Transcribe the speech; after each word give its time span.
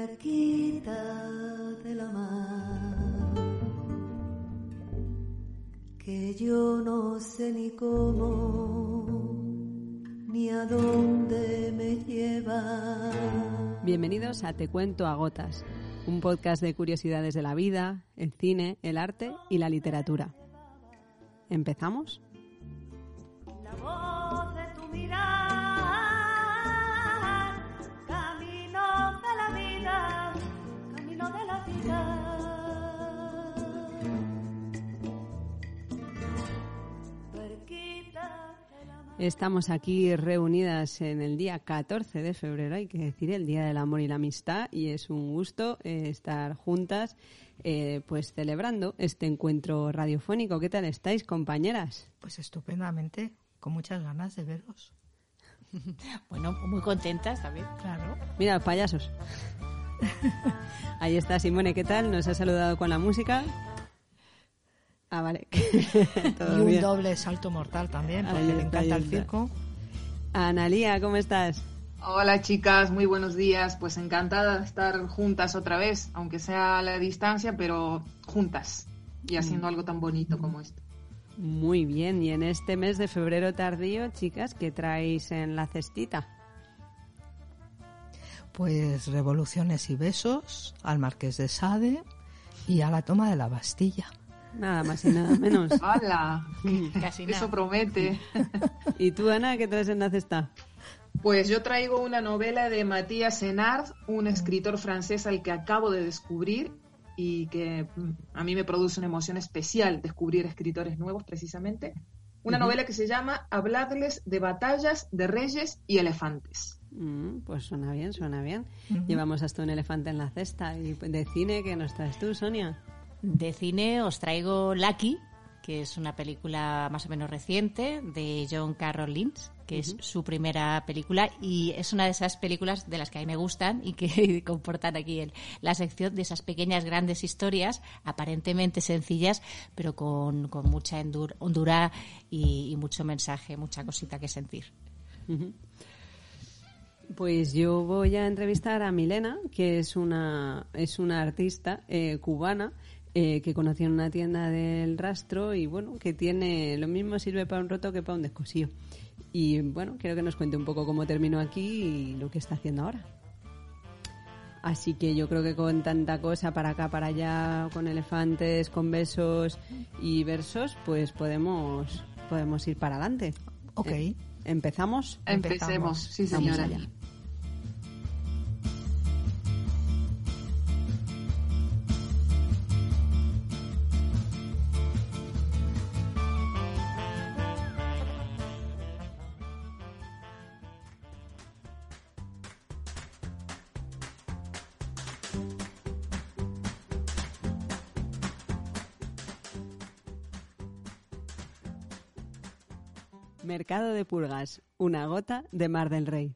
barquita 0.00 1.28
de 1.84 1.94
la 1.94 2.08
mar, 2.10 3.34
que 5.98 6.34
yo 6.34 6.80
no 6.82 7.20
sé 7.20 7.52
ni 7.52 7.70
cómo 7.70 9.04
ni 10.26 10.48
a 10.48 10.64
dónde 10.64 11.72
me 11.76 11.96
lleva. 11.96 13.12
Bienvenidos 13.82 14.42
a 14.42 14.54
Te 14.54 14.68
Cuento 14.68 15.06
a 15.06 15.14
Gotas, 15.16 15.66
un 16.06 16.20
podcast 16.20 16.62
de 16.62 16.74
curiosidades 16.74 17.34
de 17.34 17.42
la 17.42 17.54
vida, 17.54 18.06
el 18.16 18.32
cine, 18.32 18.78
el 18.82 18.96
arte 18.96 19.34
y 19.50 19.58
la 19.58 19.68
literatura. 19.68 20.34
¿Empezamos? 21.50 22.22
Estamos 39.20 39.68
aquí 39.68 40.16
reunidas 40.16 41.02
en 41.02 41.20
el 41.20 41.36
día 41.36 41.58
14 41.58 42.22
de 42.22 42.32
febrero, 42.32 42.76
hay 42.76 42.86
que 42.86 42.96
decir, 42.96 43.30
el 43.32 43.44
Día 43.44 43.66
del 43.66 43.76
Amor 43.76 44.00
y 44.00 44.08
la 44.08 44.14
Amistad, 44.14 44.70
y 44.72 44.88
es 44.88 45.10
un 45.10 45.34
gusto 45.34 45.76
eh, 45.84 46.08
estar 46.08 46.54
juntas, 46.54 47.16
eh, 47.62 48.00
pues 48.06 48.32
celebrando 48.32 48.94
este 48.96 49.26
encuentro 49.26 49.92
radiofónico. 49.92 50.58
¿Qué 50.58 50.70
tal 50.70 50.86
estáis, 50.86 51.22
compañeras? 51.22 52.08
Pues 52.18 52.38
estupendamente, 52.38 53.34
con 53.60 53.74
muchas 53.74 54.02
ganas 54.02 54.36
de 54.36 54.44
veros. 54.44 54.94
Bueno, 56.30 56.52
muy 56.52 56.80
contentas 56.80 57.42
también. 57.42 57.66
Claro. 57.82 58.16
Mira, 58.38 58.58
payasos. 58.58 59.10
Ahí 60.98 61.18
está 61.18 61.38
Simone, 61.38 61.74
¿qué 61.74 61.84
tal? 61.84 62.10
Nos 62.10 62.26
ha 62.26 62.32
saludado 62.32 62.78
con 62.78 62.88
la 62.88 62.98
música. 62.98 63.44
Ah, 65.10 65.22
vale. 65.22 65.48
Todo 66.38 66.58
y 66.58 66.60
un 66.60 66.66
bien. 66.68 66.80
doble 66.80 67.16
salto 67.16 67.50
mortal 67.50 67.90
también, 67.90 68.26
porque 68.26 68.54
le 68.54 68.62
encanta 68.62 68.96
el 68.96 69.04
circo. 69.10 69.50
Analía, 70.32 71.00
¿cómo 71.00 71.16
estás? 71.16 71.62
Hola 72.02 72.40
chicas, 72.40 72.90
muy 72.92 73.06
buenos 73.06 73.34
días. 73.34 73.76
Pues 73.76 73.96
encantada 73.96 74.58
de 74.58 74.64
estar 74.64 75.06
juntas 75.08 75.56
otra 75.56 75.76
vez, 75.76 76.10
aunque 76.14 76.38
sea 76.38 76.78
a 76.78 76.82
la 76.82 76.98
distancia, 76.98 77.56
pero 77.56 78.04
juntas 78.26 78.86
y 79.28 79.36
haciendo 79.36 79.66
algo 79.66 79.84
tan 79.84 80.00
bonito 80.00 80.38
como 80.38 80.60
esto. 80.60 80.80
Muy 81.36 81.84
bien, 81.84 82.22
y 82.22 82.30
en 82.30 82.42
este 82.42 82.76
mes 82.76 82.96
de 82.96 83.08
febrero 83.08 83.52
tardío, 83.52 84.08
chicas, 84.12 84.54
¿qué 84.54 84.70
traéis 84.70 85.32
en 85.32 85.56
la 85.56 85.66
cestita? 85.66 86.28
Pues 88.52 89.08
revoluciones 89.08 89.90
y 89.90 89.96
besos 89.96 90.74
al 90.82 90.98
Marqués 90.98 91.36
de 91.36 91.48
Sade 91.48 92.02
y 92.68 92.82
a 92.82 92.90
la 92.90 93.02
toma 93.02 93.30
de 93.30 93.36
la 93.36 93.48
Bastilla. 93.48 94.10
Nada 94.54 94.82
más 94.82 95.04
y 95.04 95.10
nada 95.10 95.36
menos. 95.36 95.70
¡Hala! 95.82 96.46
Casi 97.00 97.26
nada. 97.26 97.38
Eso 97.38 97.50
promete. 97.50 98.20
¿Y 98.98 99.12
tú, 99.12 99.30
Ana, 99.30 99.56
qué 99.56 99.68
traes 99.68 99.88
en 99.88 100.00
la 100.00 100.10
cesta? 100.10 100.50
Pues 101.22 101.48
yo 101.48 101.62
traigo 101.62 102.00
una 102.00 102.20
novela 102.20 102.70
de 102.70 102.84
Matías 102.84 103.38
Senard, 103.38 103.90
un 104.06 104.26
escritor 104.26 104.78
francés 104.78 105.26
al 105.26 105.42
que 105.42 105.52
acabo 105.52 105.90
de 105.90 106.02
descubrir 106.02 106.72
y 107.16 107.48
que 107.48 107.86
mm, 107.94 108.10
a 108.32 108.44
mí 108.44 108.54
me 108.54 108.64
produce 108.64 109.00
una 109.00 109.06
emoción 109.06 109.36
especial 109.36 110.00
descubrir 110.00 110.46
escritores 110.46 110.98
nuevos 110.98 111.24
precisamente. 111.24 111.94
Una 112.42 112.58
novela 112.58 112.86
que 112.86 112.94
se 112.94 113.06
llama 113.06 113.46
Hablarles 113.50 114.22
de 114.24 114.38
batallas 114.38 115.08
de 115.12 115.26
reyes 115.26 115.82
y 115.86 115.98
elefantes. 115.98 116.80
Mm, 116.90 117.40
pues 117.40 117.64
suena 117.64 117.92
bien, 117.92 118.14
suena 118.14 118.42
bien. 118.42 118.64
Llevamos 119.06 119.42
hasta 119.42 119.62
un 119.62 119.68
elefante 119.68 120.08
en 120.08 120.16
la 120.16 120.30
cesta. 120.30 120.78
¿Y 120.78 120.94
de 120.94 121.26
cine 121.26 121.62
qué 121.62 121.76
nos 121.76 121.94
traes 121.94 122.18
tú, 122.18 122.34
Sonia? 122.34 122.82
De 123.22 123.52
cine 123.52 124.02
os 124.02 124.18
traigo 124.18 124.74
Lucky, 124.74 125.18
que 125.62 125.82
es 125.82 125.98
una 125.98 126.16
película 126.16 126.88
más 126.90 127.04
o 127.04 127.10
menos 127.10 127.28
reciente 127.28 128.00
de 128.02 128.46
John 128.50 128.72
Carroll 128.74 129.12
Lynch, 129.12 129.38
que 129.66 129.78
es 129.78 129.94
su 130.00 130.24
primera 130.24 130.82
película 130.86 131.30
y 131.40 131.72
es 131.76 131.92
una 131.92 132.04
de 132.06 132.10
esas 132.10 132.38
películas 132.38 132.88
de 132.88 132.96
las 132.98 133.10
que 133.10 133.18
a 133.18 133.20
mí 133.20 133.26
me 133.26 133.36
gustan 133.36 133.82
y 133.84 133.92
que 133.92 134.42
comportan 134.46 134.96
aquí 134.96 135.20
el- 135.20 135.32
la 135.60 135.74
sección 135.74 136.14
de 136.14 136.22
esas 136.22 136.40
pequeñas 136.42 136.84
grandes 136.86 137.22
historias 137.22 137.82
aparentemente 138.04 138.80
sencillas, 138.80 139.42
pero 139.74 139.94
con, 139.94 140.48
con 140.48 140.70
mucha 140.70 141.00
endur- 141.00 141.36
hondura 141.40 141.92
y, 142.30 142.70
y 142.72 142.76
mucho 142.76 143.04
mensaje, 143.04 143.56
mucha 143.58 143.84
cosita 143.84 144.18
que 144.18 144.28
sentir. 144.28 144.64
Pues 147.16 147.52
yo 147.52 147.82
voy 147.84 148.16
a 148.16 148.26
entrevistar 148.26 148.82
a 148.82 148.92
Milena, 148.92 149.38
que 149.52 149.78
es 149.80 149.94
una, 149.96 150.66
es 150.72 150.98
una 150.98 151.20
artista 151.22 151.82
eh, 151.88 152.18
cubana 152.20 152.72
eh, 153.14 153.40
que 153.42 153.54
conocí 153.54 153.84
en 153.84 153.92
una 153.92 154.10
tienda 154.10 154.50
del 154.50 154.96
rastro 154.98 155.54
y 155.54 155.66
bueno, 155.66 155.98
que 155.98 156.12
tiene 156.12 156.76
lo 156.78 156.86
mismo 156.88 157.18
sirve 157.18 157.46
para 157.46 157.62
un 157.62 157.68
roto 157.68 157.92
que 157.92 158.02
para 158.02 158.16
un 158.16 158.22
descosío. 158.22 158.68
Y 159.32 159.60
bueno, 159.60 159.96
quiero 159.98 160.16
que 160.16 160.22
nos 160.22 160.36
cuente 160.36 160.56
un 160.56 160.64
poco 160.64 160.84
cómo 160.86 161.06
terminó 161.06 161.38
aquí 161.40 161.60
y 161.60 162.16
lo 162.16 162.30
que 162.30 162.38
está 162.38 162.54
haciendo 162.54 162.82
ahora. 162.82 163.04
Así 164.62 164.94
que 164.94 165.14
yo 165.14 165.28
creo 165.28 165.42
que 165.42 165.56
con 165.56 165.82
tanta 165.82 166.20
cosa 166.20 166.52
para 166.52 166.70
acá, 166.70 166.90
para 166.90 167.06
allá, 167.06 167.68
con 167.72 167.86
elefantes, 167.88 168.68
con 168.68 168.90
besos 168.90 169.58
y 170.02 170.22
versos, 170.24 170.76
pues 170.84 171.12
podemos, 171.12 172.04
podemos 172.28 172.66
ir 172.68 172.76
para 172.76 172.96
adelante. 172.96 173.32
Ok. 173.74 173.88
Eh, 173.88 174.14
¿Empezamos? 174.44 175.18
Empecemos, 175.26 175.62
Empezamos. 175.62 175.98
sí 175.98 176.26
Vamos 176.30 176.56
señora. 176.56 176.64
allá. 176.64 176.88
Mercado 203.42 203.94
de 203.94 204.04
Pulgas, 204.04 204.60
una 204.76 205.06
gota 205.06 205.44
de 205.50 205.68
Mar 205.70 205.88
del 205.88 206.06
Rey. 206.06 206.34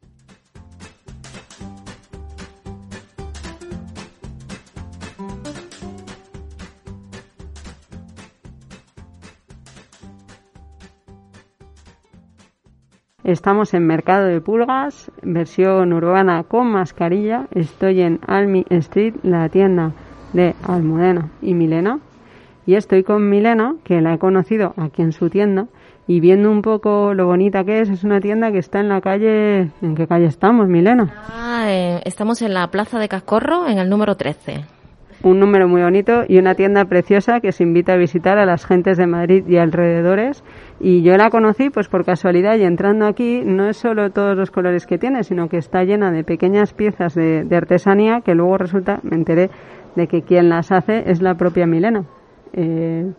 Estamos 13.23 13.75
en 13.75 13.87
Mercado 13.87 14.27
de 14.27 14.41
Pulgas, 14.41 15.11
versión 15.23 15.93
urbana 15.93 16.45
con 16.45 16.69
mascarilla. 16.69 17.49
Estoy 17.51 18.01
en 18.01 18.21
Almi 18.27 18.65
Street, 18.71 19.15
la 19.23 19.49
tienda 19.51 19.93
de 20.33 20.55
Almudena 20.63 21.31
y 21.43 21.53
Milena. 21.53 22.01
Y 22.67 22.77
estoy 22.77 23.03
con 23.03 23.29
Milena, 23.29 23.77
que 23.85 24.01
la 24.01 24.15
he 24.15 24.19
conocido 24.19 24.73
aquí 24.79 25.03
en 25.03 25.13
su 25.13 25.29
tienda. 25.29 25.69
Y 26.07 26.21
viendo 26.21 26.51
un 26.51 26.61
poco 26.61 27.15
lo 27.15 27.27
bonita 27.27 27.65
que 27.65 27.81
es, 27.81 27.89
es 27.89 28.05
una 28.05 28.21
tienda 28.21 28.53
que 28.53 28.59
está 28.59 28.81
en 28.81 28.89
la 28.89 29.01
calle. 29.01 29.71
¿En 29.81 29.95
qué 29.95 30.07
calle 30.07 30.27
estamos, 30.27 30.69
Milena? 30.69 31.13
Ah, 31.31 31.65
eh, 31.69 32.01
estamos 32.05 32.43
en 32.43 32.53
la 32.53 32.69
Plaza 32.69 32.99
de 32.99 33.09
Cascorro, 33.09 33.67
en 33.67 33.79
el 33.79 33.89
número 33.89 34.15
13. 34.15 34.65
Un 35.23 35.41
número 35.41 35.67
muy 35.67 35.81
bonito 35.81 36.25
y 36.29 36.37
una 36.37 36.55
tienda 36.55 36.85
preciosa 36.85 37.41
que 37.41 37.53
se 37.53 37.63
invita 37.63 37.95
a 37.95 37.97
visitar 37.97 38.37
a 38.37 38.45
las 38.45 38.67
gentes 38.67 38.99
de 38.99 39.07
Madrid 39.07 39.45
y 39.49 39.57
alrededores. 39.57 40.45
Y 40.81 41.03
yo 41.03 41.17
la 41.17 41.31
conocí 41.31 41.71
pues 41.71 41.89
por 41.89 42.05
casualidad 42.05 42.57
y 42.57 42.65
entrando 42.65 43.07
aquí 43.07 43.41
no 43.43 43.67
es 43.67 43.79
solo 43.79 44.11
todos 44.11 44.37
los 44.37 44.51
colores 44.51 44.85
que 44.85 44.99
tiene, 44.99 45.25
sino 45.25 45.49
que 45.49 45.57
está 45.57 45.85
llena 45.85 46.11
de 46.11 46.25
pequeñas 46.25 46.75
piezas 46.75 47.15
de, 47.15 47.45
de 47.45 47.57
artesanía 47.57 48.21
que 48.21 48.35
luego 48.35 48.59
resulta, 48.59 49.01
me 49.03 49.17
enteré 49.17 49.49
de 49.97 50.07
que 50.09 50.21
quien 50.21 50.51
las 50.51 50.71
hace 50.71 51.11
es 51.11 51.23
la 51.23 51.37
propia 51.37 51.67
Milena. 51.67 52.05
Eh, 52.53 53.11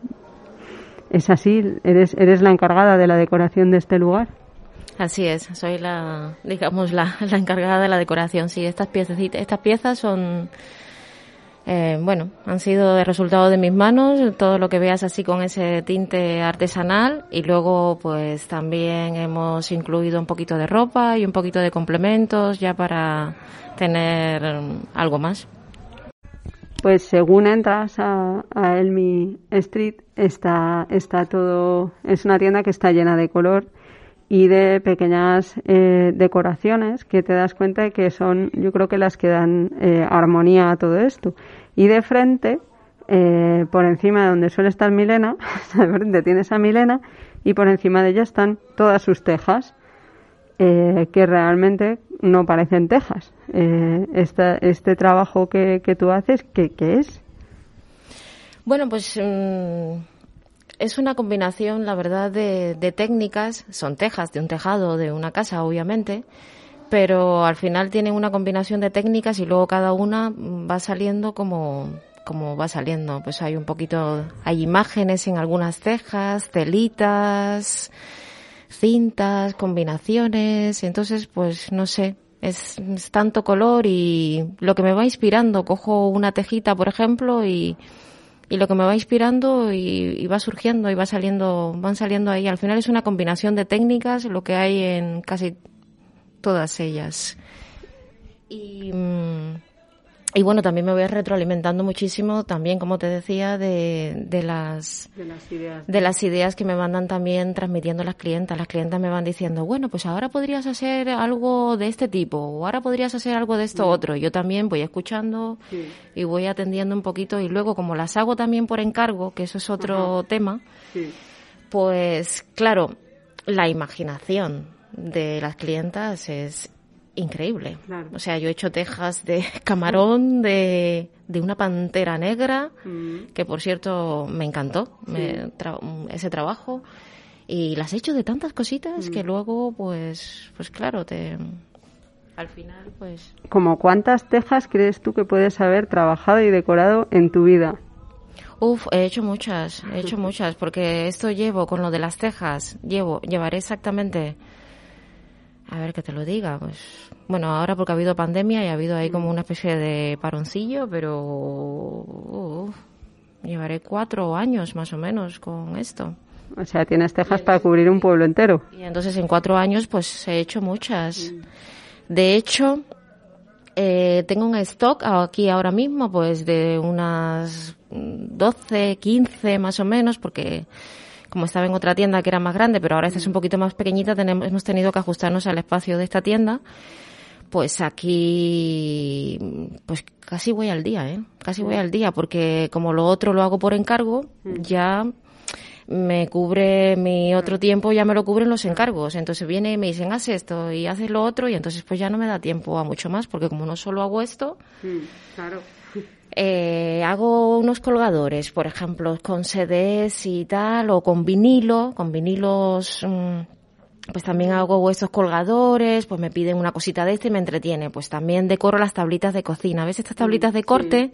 ¿Es 1.15 1.29
así? 1.29 1.61
¿Eres, 1.85 2.13
¿Eres 2.15 2.41
la 2.41 2.51
encargada 2.51 2.97
de 2.97 3.07
la 3.07 3.15
decoración 3.15 3.71
de 3.71 3.77
este 3.77 3.97
lugar? 3.99 4.27
Así 4.97 5.25
es, 5.25 5.43
soy 5.53 5.77
la, 5.77 6.33
digamos, 6.43 6.91
la, 6.91 7.15
la 7.31 7.37
encargada 7.37 7.79
de 7.79 7.87
la 7.87 7.97
decoración. 7.97 8.49
Sí, 8.49 8.65
estas 8.65 8.87
piezas, 8.87 9.17
estas 9.17 9.59
piezas 9.59 9.97
son, 9.97 10.49
eh, 11.65 11.97
bueno, 12.01 12.31
han 12.45 12.59
sido 12.59 12.99
el 12.99 13.05
resultado 13.05 13.49
de 13.49 13.57
mis 13.57 13.71
manos, 13.71 14.35
todo 14.35 14.57
lo 14.57 14.67
que 14.67 14.77
veas 14.77 15.03
así 15.03 15.23
con 15.23 15.41
ese 15.41 15.83
tinte 15.83 16.41
artesanal 16.41 17.23
y 17.31 17.43
luego 17.43 17.97
pues 18.01 18.45
también 18.49 19.15
hemos 19.15 19.71
incluido 19.71 20.19
un 20.19 20.25
poquito 20.25 20.57
de 20.57 20.67
ropa 20.67 21.17
y 21.17 21.25
un 21.25 21.31
poquito 21.31 21.59
de 21.59 21.71
complementos 21.71 22.59
ya 22.59 22.73
para 22.73 23.35
tener 23.77 24.43
algo 24.93 25.17
más. 25.17 25.47
Pues 26.85 27.01
según 27.01 27.47
entras 27.47 27.97
a, 27.97 28.45
a 28.53 28.77
Elmi 28.77 29.39
Street 29.49 29.95
está, 30.15 30.85
está 30.91 31.25
todo, 31.25 31.93
es 32.03 32.25
una 32.25 32.37
tienda 32.37 32.61
que 32.61 32.69
está 32.69 32.91
llena 32.91 33.17
de 33.17 33.27
color 33.27 33.65
y 34.29 34.47
de 34.49 34.79
pequeñas 34.81 35.59
eh, 35.65 36.11
decoraciones 36.13 37.03
que 37.03 37.23
te 37.23 37.33
das 37.33 37.55
cuenta 37.55 37.81
de 37.81 37.89
que 37.89 38.11
son, 38.11 38.51
yo 38.53 38.71
creo 38.71 38.87
que 38.87 38.99
las 38.99 39.17
que 39.17 39.29
dan 39.29 39.71
eh, 39.81 40.05
armonía 40.07 40.69
a 40.69 40.77
todo 40.77 40.99
esto. 40.99 41.33
Y 41.75 41.87
de 41.87 42.03
frente, 42.03 42.59
eh, 43.07 43.65
por 43.71 43.85
encima 43.85 44.25
de 44.25 44.29
donde 44.29 44.51
suele 44.51 44.69
estar 44.69 44.91
Milena, 44.91 45.37
de 45.73 46.21
tienes 46.21 46.51
a 46.51 46.59
Milena 46.59 47.01
y 47.43 47.55
por 47.55 47.67
encima 47.67 48.03
de 48.03 48.09
ella 48.09 48.21
están 48.21 48.59
todas 48.77 49.01
sus 49.01 49.23
tejas, 49.23 49.73
que 50.59 51.25
realmente 51.25 51.97
no 52.21 52.45
parecen 52.45 52.87
tejas. 52.87 53.31
este 53.53 54.95
trabajo 54.95 55.47
que, 55.47 55.81
que 55.83 55.95
tú 55.95 56.11
haces, 56.11 56.43
¿qué, 56.53 56.71
es? 56.77 57.21
Bueno, 58.65 58.89
pues. 58.89 59.19
Mm, 59.21 59.99
es 60.79 60.97
una 60.97 61.15
combinación, 61.15 61.85
la 61.85 61.95
verdad, 61.95 62.31
de, 62.31 62.93
técnicas. 62.95 63.65
Son 63.69 63.95
tejas 63.95 64.31
de 64.31 64.39
un 64.39 64.47
tejado, 64.47 64.97
de 64.97 65.11
una 65.11 65.31
casa, 65.31 65.63
obviamente, 65.63 66.23
pero 66.89 67.45
al 67.45 67.55
final 67.55 67.89
tienen 67.89 68.13
una 68.13 68.31
combinación 68.31 68.81
de 68.81 68.89
técnicas 68.89 69.39
y 69.39 69.45
luego 69.45 69.67
cada 69.67 69.93
una 69.93 70.33
va 70.35 70.79
saliendo 70.79 71.33
como, 71.33 71.89
como 72.25 72.57
va 72.57 72.67
saliendo. 72.67 73.21
Pues 73.23 73.41
hay 73.41 73.55
un 73.55 73.65
poquito, 73.65 74.25
hay 74.43 74.63
imágenes 74.63 75.27
en 75.27 75.37
algunas 75.37 75.79
tejas, 75.79 76.49
telitas, 76.49 77.91
cintas, 78.77 79.53
combinaciones. 79.55 80.83
Entonces, 80.83 81.27
pues 81.27 81.71
no 81.71 81.85
sé, 81.85 82.15
es, 82.41 82.77
es, 82.79 83.11
tanto 83.11 83.43
color 83.43 83.85
y 83.85 84.45
lo 84.59 84.75
que 84.75 84.83
me 84.83 84.93
va 84.93 85.03
inspirando. 85.03 85.65
Cojo 85.65 86.09
una 86.09 86.31
tejita, 86.31 86.75
por 86.75 86.87
ejemplo, 86.87 87.45
y 87.45 87.77
y 88.49 88.57
lo 88.57 88.67
que 88.67 88.75
me 88.75 88.83
va 88.83 88.93
inspirando 88.93 89.73
y, 89.73 90.27
va 90.27 90.39
surgiendo 90.39 90.89
y 90.89 90.95
va 90.95 91.05
saliendo, 91.05 91.73
van 91.75 91.95
saliendo 91.95 92.31
ahí. 92.31 92.47
Al 92.47 92.57
final 92.57 92.77
es 92.77 92.87
una 92.87 93.01
combinación 93.01 93.55
de 93.55 93.65
técnicas 93.65 94.25
lo 94.25 94.43
que 94.43 94.55
hay 94.55 94.83
en 94.83 95.21
casi 95.21 95.55
todas 96.41 96.79
ellas. 96.79 97.37
Y, 98.47 98.91
mm, 98.93 99.55
y 100.37 100.43
bueno, 100.43 100.61
también 100.61 100.85
me 100.85 100.91
voy 100.91 101.07
retroalimentando 101.07 101.85
muchísimo, 101.85 102.43
también, 102.43 102.77
como 102.77 102.97
te 102.97 103.07
decía, 103.07 103.57
de, 103.57 104.25
de, 104.27 104.43
las, 104.43 105.09
de, 105.15 105.23
las 105.23 105.49
ideas. 105.49 105.87
de 105.87 106.01
las 106.01 106.23
ideas 106.23 106.57
que 106.57 106.65
me 106.65 106.75
mandan 106.75 107.07
también 107.07 107.53
transmitiendo 107.53 108.03
las 108.03 108.15
clientas. 108.15 108.57
Las 108.57 108.67
clientas 108.67 108.99
me 108.99 109.09
van 109.09 109.23
diciendo, 109.23 109.63
bueno, 109.63 109.87
pues 109.87 110.05
ahora 110.05 110.27
podrías 110.27 110.65
hacer 110.67 111.07
algo 111.07 111.77
de 111.77 111.87
este 111.87 112.09
tipo, 112.09 112.37
o 112.37 112.65
ahora 112.65 112.81
podrías 112.81 113.15
hacer 113.15 113.37
algo 113.37 113.55
de 113.55 113.63
esto 113.63 113.87
otro. 113.87 114.17
Yo 114.17 114.29
también 114.29 114.67
voy 114.67 114.81
escuchando 114.81 115.57
y 116.13 116.25
voy 116.25 116.47
atendiendo 116.47 116.93
un 116.93 117.01
poquito. 117.01 117.39
Y 117.39 117.47
luego, 117.47 117.73
como 117.73 117.95
las 117.95 118.17
hago 118.17 118.35
también 118.35 118.67
por 118.67 118.81
encargo, 118.81 119.33
que 119.33 119.43
eso 119.43 119.57
es 119.57 119.69
otro 119.69 120.23
tema, 120.23 120.59
pues 121.69 122.45
claro, 122.55 122.97
la 123.45 123.69
imaginación 123.69 124.67
de 124.91 125.39
las 125.39 125.55
clientas 125.55 126.27
es 126.27 126.71
increíble. 127.15 127.77
O 128.13 128.19
sea, 128.19 128.37
yo 128.37 128.47
he 128.47 128.51
hecho 128.51 128.71
tejas 128.71 129.25
de 129.25 129.43
camarón, 129.63 130.41
de, 130.41 131.09
de 131.27 131.41
una 131.41 131.55
pantera 131.55 132.17
negra, 132.17 132.71
mm. 132.83 133.33
que 133.33 133.45
por 133.45 133.61
cierto 133.61 134.27
me 134.29 134.45
encantó 134.45 134.99
ese 136.09 136.29
trabajo. 136.29 136.83
Y 137.47 137.75
las 137.75 137.93
he 137.93 137.97
hecho 137.97 138.13
de 138.13 138.23
tantas 138.23 138.53
cositas 138.53 139.09
que 139.09 139.23
mm. 139.23 139.27
luego, 139.27 139.71
pues, 139.71 140.51
pues 140.57 140.71
claro, 140.71 141.05
te, 141.05 141.37
al 142.35 142.49
final, 142.49 142.91
pues. 142.99 143.33
¿Como 143.49 143.77
cuántas 143.77 144.27
tejas 144.27 144.67
crees 144.67 145.01
tú 145.01 145.13
que 145.13 145.23
puedes 145.25 145.61
haber 145.61 145.87
trabajado 145.87 146.41
y 146.41 146.49
decorado 146.49 147.07
en 147.11 147.29
tu 147.31 147.45
vida? 147.45 147.79
Uf, 148.59 148.87
he 148.91 149.05
hecho 149.05 149.23
muchas, 149.23 149.83
he 149.93 149.99
hecho 149.99 150.17
muchas, 150.17 150.55
porque 150.55 151.07
esto 151.07 151.31
llevo 151.31 151.65
con 151.65 151.81
lo 151.81 151.91
de 151.91 151.99
las 151.99 152.17
tejas, 152.17 152.77
llevo, 152.81 153.21
llevaré 153.21 153.57
exactamente 153.57 154.35
a 155.69 155.79
ver 155.79 155.93
que 155.93 156.03
te 156.03 156.11
lo 156.11 156.25
diga, 156.25 156.59
pues 156.59 156.77
bueno, 157.27 157.47
ahora 157.47 157.75
porque 157.75 157.91
ha 157.91 157.95
habido 157.95 158.15
pandemia 158.15 158.63
y 158.63 158.67
ha 158.67 158.73
habido 158.73 158.95
ahí 158.95 159.09
como 159.09 159.29
una 159.29 159.41
especie 159.41 159.75
de 159.75 160.17
paroncillo, 160.21 160.87
pero 160.87 162.71
llevaré 163.43 163.79
cuatro 163.79 164.35
años 164.35 164.75
más 164.75 164.93
o 164.93 164.97
menos 164.97 165.39
con 165.39 165.77
esto. 165.77 166.15
O 166.55 166.65
sea, 166.65 166.85
tienes 166.85 167.13
tejas 167.13 167.41
para 167.41 167.59
cubrir 167.59 167.89
un 167.89 167.99
pueblo 167.99 168.25
entero. 168.25 168.61
Y 168.71 168.83
entonces 168.83 169.17
en 169.17 169.27
cuatro 169.27 169.57
años 169.57 169.87
pues 169.87 170.27
he 170.27 170.39
hecho 170.39 170.61
muchas. 170.61 171.33
De 172.07 172.35
hecho, 172.35 172.81
eh, 173.75 174.23
tengo 174.27 174.45
un 174.45 174.55
stock 174.57 175.03
aquí 175.03 175.49
ahora 175.49 175.71
mismo 175.71 176.11
pues 176.11 176.45
de 176.45 176.79
unas 176.79 177.75
12, 177.89 178.97
15 178.97 179.59
más 179.59 179.79
o 179.79 179.85
menos, 179.85 180.17
porque 180.17 180.65
como 181.35 181.47
estaba 181.47 181.65
en 181.65 181.73
otra 181.73 181.93
tienda 181.95 182.21
que 182.21 182.29
era 182.29 182.39
más 182.39 182.53
grande, 182.53 182.79
pero 182.79 182.95
ahora 182.95 183.09
esta 183.09 183.19
es 183.19 183.27
un 183.27 183.33
poquito 183.33 183.57
más 183.57 183.73
pequeñita, 183.73 184.15
tenemos, 184.15 184.47
hemos 184.47 184.63
tenido 184.63 184.89
que 184.93 184.99
ajustarnos 184.99 185.45
al 185.47 185.57
espacio 185.57 185.97
de 185.97 186.05
esta 186.05 186.21
tienda. 186.21 186.61
Pues 187.49 187.81
aquí, 187.81 189.37
pues 189.85 190.05
casi 190.21 190.53
voy 190.53 190.69
al 190.69 190.81
día, 190.81 191.09
¿eh? 191.09 191.19
Casi 191.39 191.61
voy 191.61 191.75
al 191.75 191.91
día, 191.91 192.13
porque 192.13 192.69
como 192.71 192.93
lo 192.93 193.05
otro 193.05 193.33
lo 193.33 193.41
hago 193.41 193.59
por 193.59 193.73
encargo, 193.73 194.27
ya 194.45 195.05
me 195.87 196.29
cubre 196.29 196.95
mi 196.95 197.35
otro 197.35 197.59
tiempo, 197.59 197.91
ya 197.91 198.05
me 198.05 198.13
lo 198.13 198.23
cubren 198.23 198.49
los 198.49 198.63
encargos. 198.63 199.15
Entonces 199.15 199.45
viene 199.45 199.73
y 199.73 199.77
me 199.77 199.87
dicen, 199.87 200.13
haz 200.13 200.29
esto 200.29 200.71
y 200.71 200.87
haces 200.87 201.09
lo 201.09 201.21
otro, 201.21 201.49
y 201.49 201.55
entonces 201.55 201.83
pues 201.83 201.99
ya 201.99 202.09
no 202.09 202.17
me 202.17 202.27
da 202.27 202.39
tiempo 202.39 202.79
a 202.79 202.85
mucho 202.85 203.09
más, 203.09 203.27
porque 203.27 203.49
como 203.49 203.65
no 203.65 203.75
solo 203.75 204.01
hago 204.01 204.21
esto, 204.21 204.57
claro. 205.35 205.59
Eh, 206.37 207.01
hago 207.05 207.57
unos 207.57 207.79
colgadores, 207.79 208.51
por 208.51 208.67
ejemplo, 208.67 209.17
con 209.23 209.45
CDs 209.45 210.25
y 210.25 210.43
tal, 210.45 210.89
o 210.89 211.01
con 211.01 211.23
vinilo, 211.23 211.93
con 211.95 212.11
vinilos, 212.11 213.05
mm, 213.07 213.39
pues 214.11 214.23
también 214.23 214.51
hago 214.51 214.89
estos 214.91 215.09
colgadores, 215.09 216.05
pues 216.05 216.19
me 216.19 216.29
piden 216.29 216.57
una 216.57 216.73
cosita 216.73 217.05
de 217.05 217.13
este 217.13 217.29
y 217.29 217.31
me 217.31 217.39
entretiene. 217.39 217.89
Pues 217.89 218.09
también 218.09 218.49
decoro 218.49 218.77
las 218.77 218.93
tablitas 218.93 219.33
de 219.33 219.43
cocina. 219.43 219.85
¿Ves 219.85 219.99
estas 219.99 220.17
tablitas 220.17 220.53
de 220.53 220.63
corte? 220.63 221.11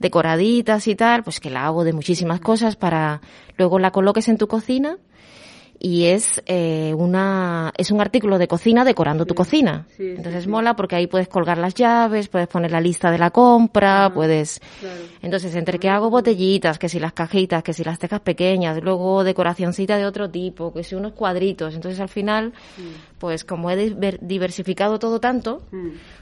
Decoraditas 0.00 0.88
y 0.88 0.96
tal, 0.96 1.22
pues 1.22 1.40
que 1.40 1.48
la 1.48 1.64
hago 1.64 1.84
de 1.84 1.92
muchísimas 1.92 2.40
cosas 2.40 2.76
para 2.76 3.22
luego 3.56 3.78
la 3.78 3.92
coloques 3.92 4.28
en 4.28 4.36
tu 4.36 4.48
cocina 4.48 4.98
y 5.78 6.06
es 6.06 6.42
eh, 6.46 6.94
una 6.96 7.72
es 7.76 7.90
un 7.90 8.00
artículo 8.00 8.38
de 8.38 8.48
cocina 8.48 8.84
decorando 8.84 9.26
tu 9.26 9.34
cocina. 9.34 9.86
Entonces 9.98 10.46
mola 10.46 10.74
porque 10.74 10.96
ahí 10.96 11.06
puedes 11.06 11.28
colgar 11.28 11.58
las 11.58 11.74
llaves, 11.74 12.28
puedes 12.28 12.48
poner 12.48 12.70
la 12.70 12.80
lista 12.80 13.10
de 13.10 13.18
la 13.18 13.30
compra, 13.30 14.12
puedes 14.14 14.60
Entonces, 15.22 15.54
entre 15.54 15.78
que 15.78 15.88
hago 15.88 16.10
botellitas, 16.10 16.78
que 16.78 16.88
si 16.88 16.98
las 16.98 17.12
cajitas, 17.12 17.62
que 17.62 17.72
si 17.72 17.84
las 17.84 17.98
tejas 17.98 18.20
pequeñas, 18.20 18.82
luego 18.82 19.24
decoracioncita 19.24 19.96
de 19.96 20.06
otro 20.06 20.30
tipo, 20.30 20.72
que 20.72 20.82
si 20.82 20.94
unos 20.94 21.12
cuadritos, 21.12 21.74
entonces 21.74 22.00
al 22.00 22.08
final 22.08 22.52
pues 23.18 23.44
como 23.44 23.70
he 23.70 23.76
diversificado 24.20 24.98
todo 24.98 25.20
tanto, 25.20 25.62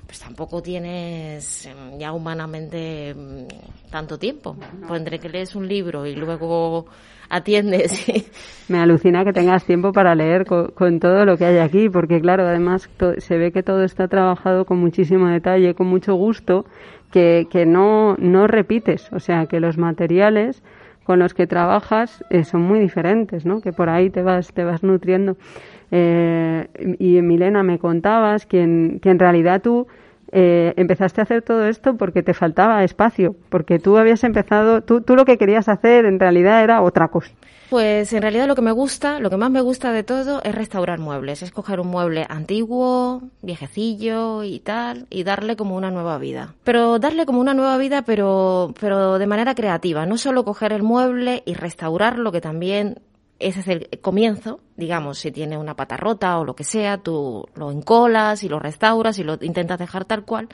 pues 0.07 0.21
tampoco 0.21 0.63
tienes 0.63 1.67
em, 1.67 1.99
ya 1.99 2.13
humanamente 2.13 3.11
em, 3.11 3.49
tanto 3.91 4.19
tiempo. 4.19 4.57
Pues 4.87 5.01
entre 5.01 5.19
que 5.19 5.29
lees 5.29 5.55
un 5.55 5.67
libro 5.67 6.07
y 6.07 6.15
luego 6.15 6.87
atiendes. 7.29 8.07
Me 8.69 8.79
alucina 8.79 9.25
que 9.25 9.33
tengas 9.33 9.65
tiempo 9.65 9.93
para 9.93 10.15
leer 10.15 10.45
con, 10.47 11.01
todo 11.01 11.25
lo 11.25 11.37
que 11.37 11.45
hay 11.45 11.59
aquí, 11.59 11.89
porque 11.89 12.21
claro, 12.21 12.47
además 12.47 12.89
se 13.19 13.37
ve 13.37 13.53
que 13.53 13.63
todo 13.63 13.85
está 13.85 14.09
trabajado 14.09 14.65
con 14.65 14.79
muchísimo 14.79 15.29
detalle, 15.29 15.75
con 15.75 15.87
mucho 15.87 16.15
gusto, 16.15 16.65
que, 17.13 17.47
que 17.51 17.67
no, 17.67 18.17
no 18.19 18.47
repites, 18.47 19.13
o 19.13 19.21
sea, 19.21 19.47
que 19.47 19.61
los 19.61 19.77
materiales 19.77 20.63
con 21.05 21.19
los 21.19 21.35
que 21.35 21.47
trabajas 21.47 22.25
eh, 22.31 22.45
son 22.45 22.63
muy 22.63 22.81
diferentes, 22.81 23.45
¿no? 23.45 23.61
Que 23.61 23.73
por 23.73 23.89
ahí 23.89 24.11
te 24.11 24.23
vas, 24.23 24.53
te 24.53 24.65
vas 24.65 24.83
nutriendo. 24.83 25.37
Eh, 25.91 26.67
y 26.99 27.21
Milena, 27.21 27.63
me 27.63 27.79
contabas 27.79 28.47
que 28.47 28.63
en, 28.63 29.01
que 29.01 29.11
en 29.11 29.19
realidad 29.19 29.61
tú 29.63 29.87
eh, 30.37 30.75
empezaste 30.77 31.21
a 31.21 31.25
hacer 31.25 31.43
todo 31.43 31.67
esto 31.67 31.97
porque 31.97 32.25
te 32.25 32.35
faltaba 32.35 32.83
espacio, 32.83 33.37
porque 33.51 33.79
tú 33.79 33.97
habías 33.97 34.25
empezado, 34.25 34.83
tú, 34.83 35.01
tú 35.01 35.15
lo 35.15 35.25
que 35.25 35.39
querías 35.39 35.69
hacer 35.69 36.07
en 36.07 36.19
realidad 36.19 36.65
era 36.65 36.83
otra 36.83 37.07
cosa. 37.07 37.31
Pues 37.71 38.13
en 38.13 38.23
realidad 38.23 38.49
lo 38.49 38.57
que 38.57 38.63
me 38.63 38.73
gusta, 38.73 39.21
lo 39.21 39.31
que 39.31 39.37
más 39.37 39.51
me 39.51 39.61
gusta 39.61 39.93
de 39.93 40.03
todo 40.03 40.43
es 40.43 40.55
restaurar 40.55 40.99
muebles, 40.99 41.43
es 41.43 41.53
coger 41.53 41.79
un 41.79 41.87
mueble 41.87 42.27
antiguo, 42.29 43.23
viejecillo 43.43 44.43
y 44.43 44.59
tal, 44.59 45.07
y 45.09 45.23
darle 45.23 45.55
como 45.55 45.77
una 45.77 45.91
nueva 45.91 46.19
vida. 46.19 46.55
Pero 46.65 46.99
darle 46.99 47.27
como 47.27 47.41
una 47.41 47.55
nueva 47.55 47.77
vida, 47.79 48.03
pero, 48.03 48.75
pero 48.81 49.19
de 49.19 49.27
manera 49.27 49.55
creativa, 49.55 50.05
no 50.05 50.19
solo 50.19 50.45
coger 50.45 50.73
el 50.73 50.83
mueble 50.83 51.43
y 51.47 51.55
restaurarlo, 51.55 52.33
que 52.33 52.41
también 52.41 53.01
ese 53.47 53.61
es 53.61 53.69
el 53.69 53.89
comienzo, 54.01 54.61
digamos, 54.77 55.19
si 55.19 55.31
tiene 55.31 55.57
una 55.59 55.75
pata 55.77 55.97
rota 55.97 56.39
o 56.39 56.45
lo 56.45 56.55
que 56.57 56.65
sea, 56.65 56.99
tú 56.99 57.47
lo 57.55 57.71
encolas 57.71 58.43
y 58.43 58.49
lo 58.49 58.59
restauras 58.59 59.19
y 59.19 59.25
lo 59.25 59.39
intentas 59.41 59.79
dejar 59.79 60.05
tal 60.05 60.25
cual. 60.25 60.49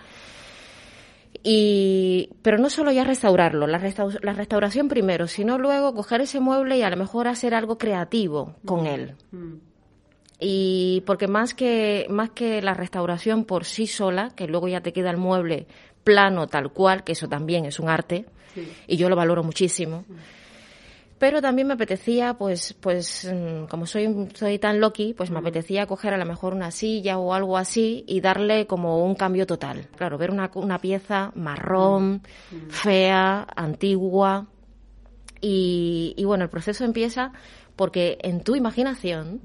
Y, 1.42 2.30
pero 2.42 2.58
no 2.58 2.68
solo 2.68 2.92
ya 2.92 3.04
restaurarlo, 3.04 3.66
la, 3.66 3.80
restau- 3.80 4.18
la 4.22 4.32
restauración 4.34 4.88
primero, 4.88 5.26
sino 5.26 5.56
luego 5.58 5.94
coger 5.94 6.20
ese 6.20 6.40
mueble 6.40 6.76
y 6.78 6.82
a 6.82 6.90
lo 6.90 6.96
mejor 6.96 7.28
hacer 7.28 7.54
algo 7.54 7.78
creativo 7.78 8.56
con 8.66 8.86
él. 8.86 9.14
Y 10.38 11.02
porque 11.06 11.28
más 11.28 11.54
que, 11.54 12.06
más 12.10 12.30
que 12.30 12.60
la 12.62 12.74
restauración 12.74 13.44
por 13.44 13.64
sí 13.64 13.86
sola, 13.86 14.30
que 14.34 14.48
luego 14.48 14.68
ya 14.68 14.80
te 14.80 14.92
queda 14.92 15.10
el 15.10 15.16
mueble 15.16 15.66
plano 16.04 16.46
tal 16.46 16.72
cual, 16.72 17.04
que 17.04 17.12
eso 17.12 17.28
también 17.28 17.64
es 17.64 17.78
un 17.78 17.88
arte, 17.88 18.26
y 18.86 18.96
yo 18.96 19.08
lo 19.08 19.16
valoro 19.16 19.42
muchísimo. 19.42 20.04
Pero 21.20 21.42
también 21.42 21.68
me 21.68 21.74
apetecía, 21.74 22.32
pues, 22.32 22.74
pues, 22.80 23.30
mm, 23.30 23.66
como 23.66 23.84
soy, 23.84 24.28
soy 24.32 24.58
tan 24.58 24.80
loki, 24.80 25.12
pues 25.12 25.30
me 25.30 25.38
apetecía 25.38 25.86
coger 25.86 26.14
a 26.14 26.16
lo 26.16 26.24
mejor 26.24 26.54
una 26.54 26.70
silla 26.70 27.18
o 27.18 27.34
algo 27.34 27.58
así 27.58 28.04
y 28.08 28.22
darle 28.22 28.66
como 28.66 29.04
un 29.04 29.14
cambio 29.14 29.46
total. 29.46 29.86
Claro, 29.96 30.16
ver 30.16 30.30
una, 30.30 30.50
una 30.54 30.78
pieza 30.78 31.30
marrón, 31.34 32.22
fea, 32.70 33.46
antigua. 33.54 34.46
Y, 35.42 36.14
y 36.16 36.24
bueno, 36.24 36.44
el 36.44 36.50
proceso 36.50 36.86
empieza 36.86 37.32
porque 37.76 38.16
en 38.22 38.42
tu 38.42 38.56
imaginación 38.56 39.42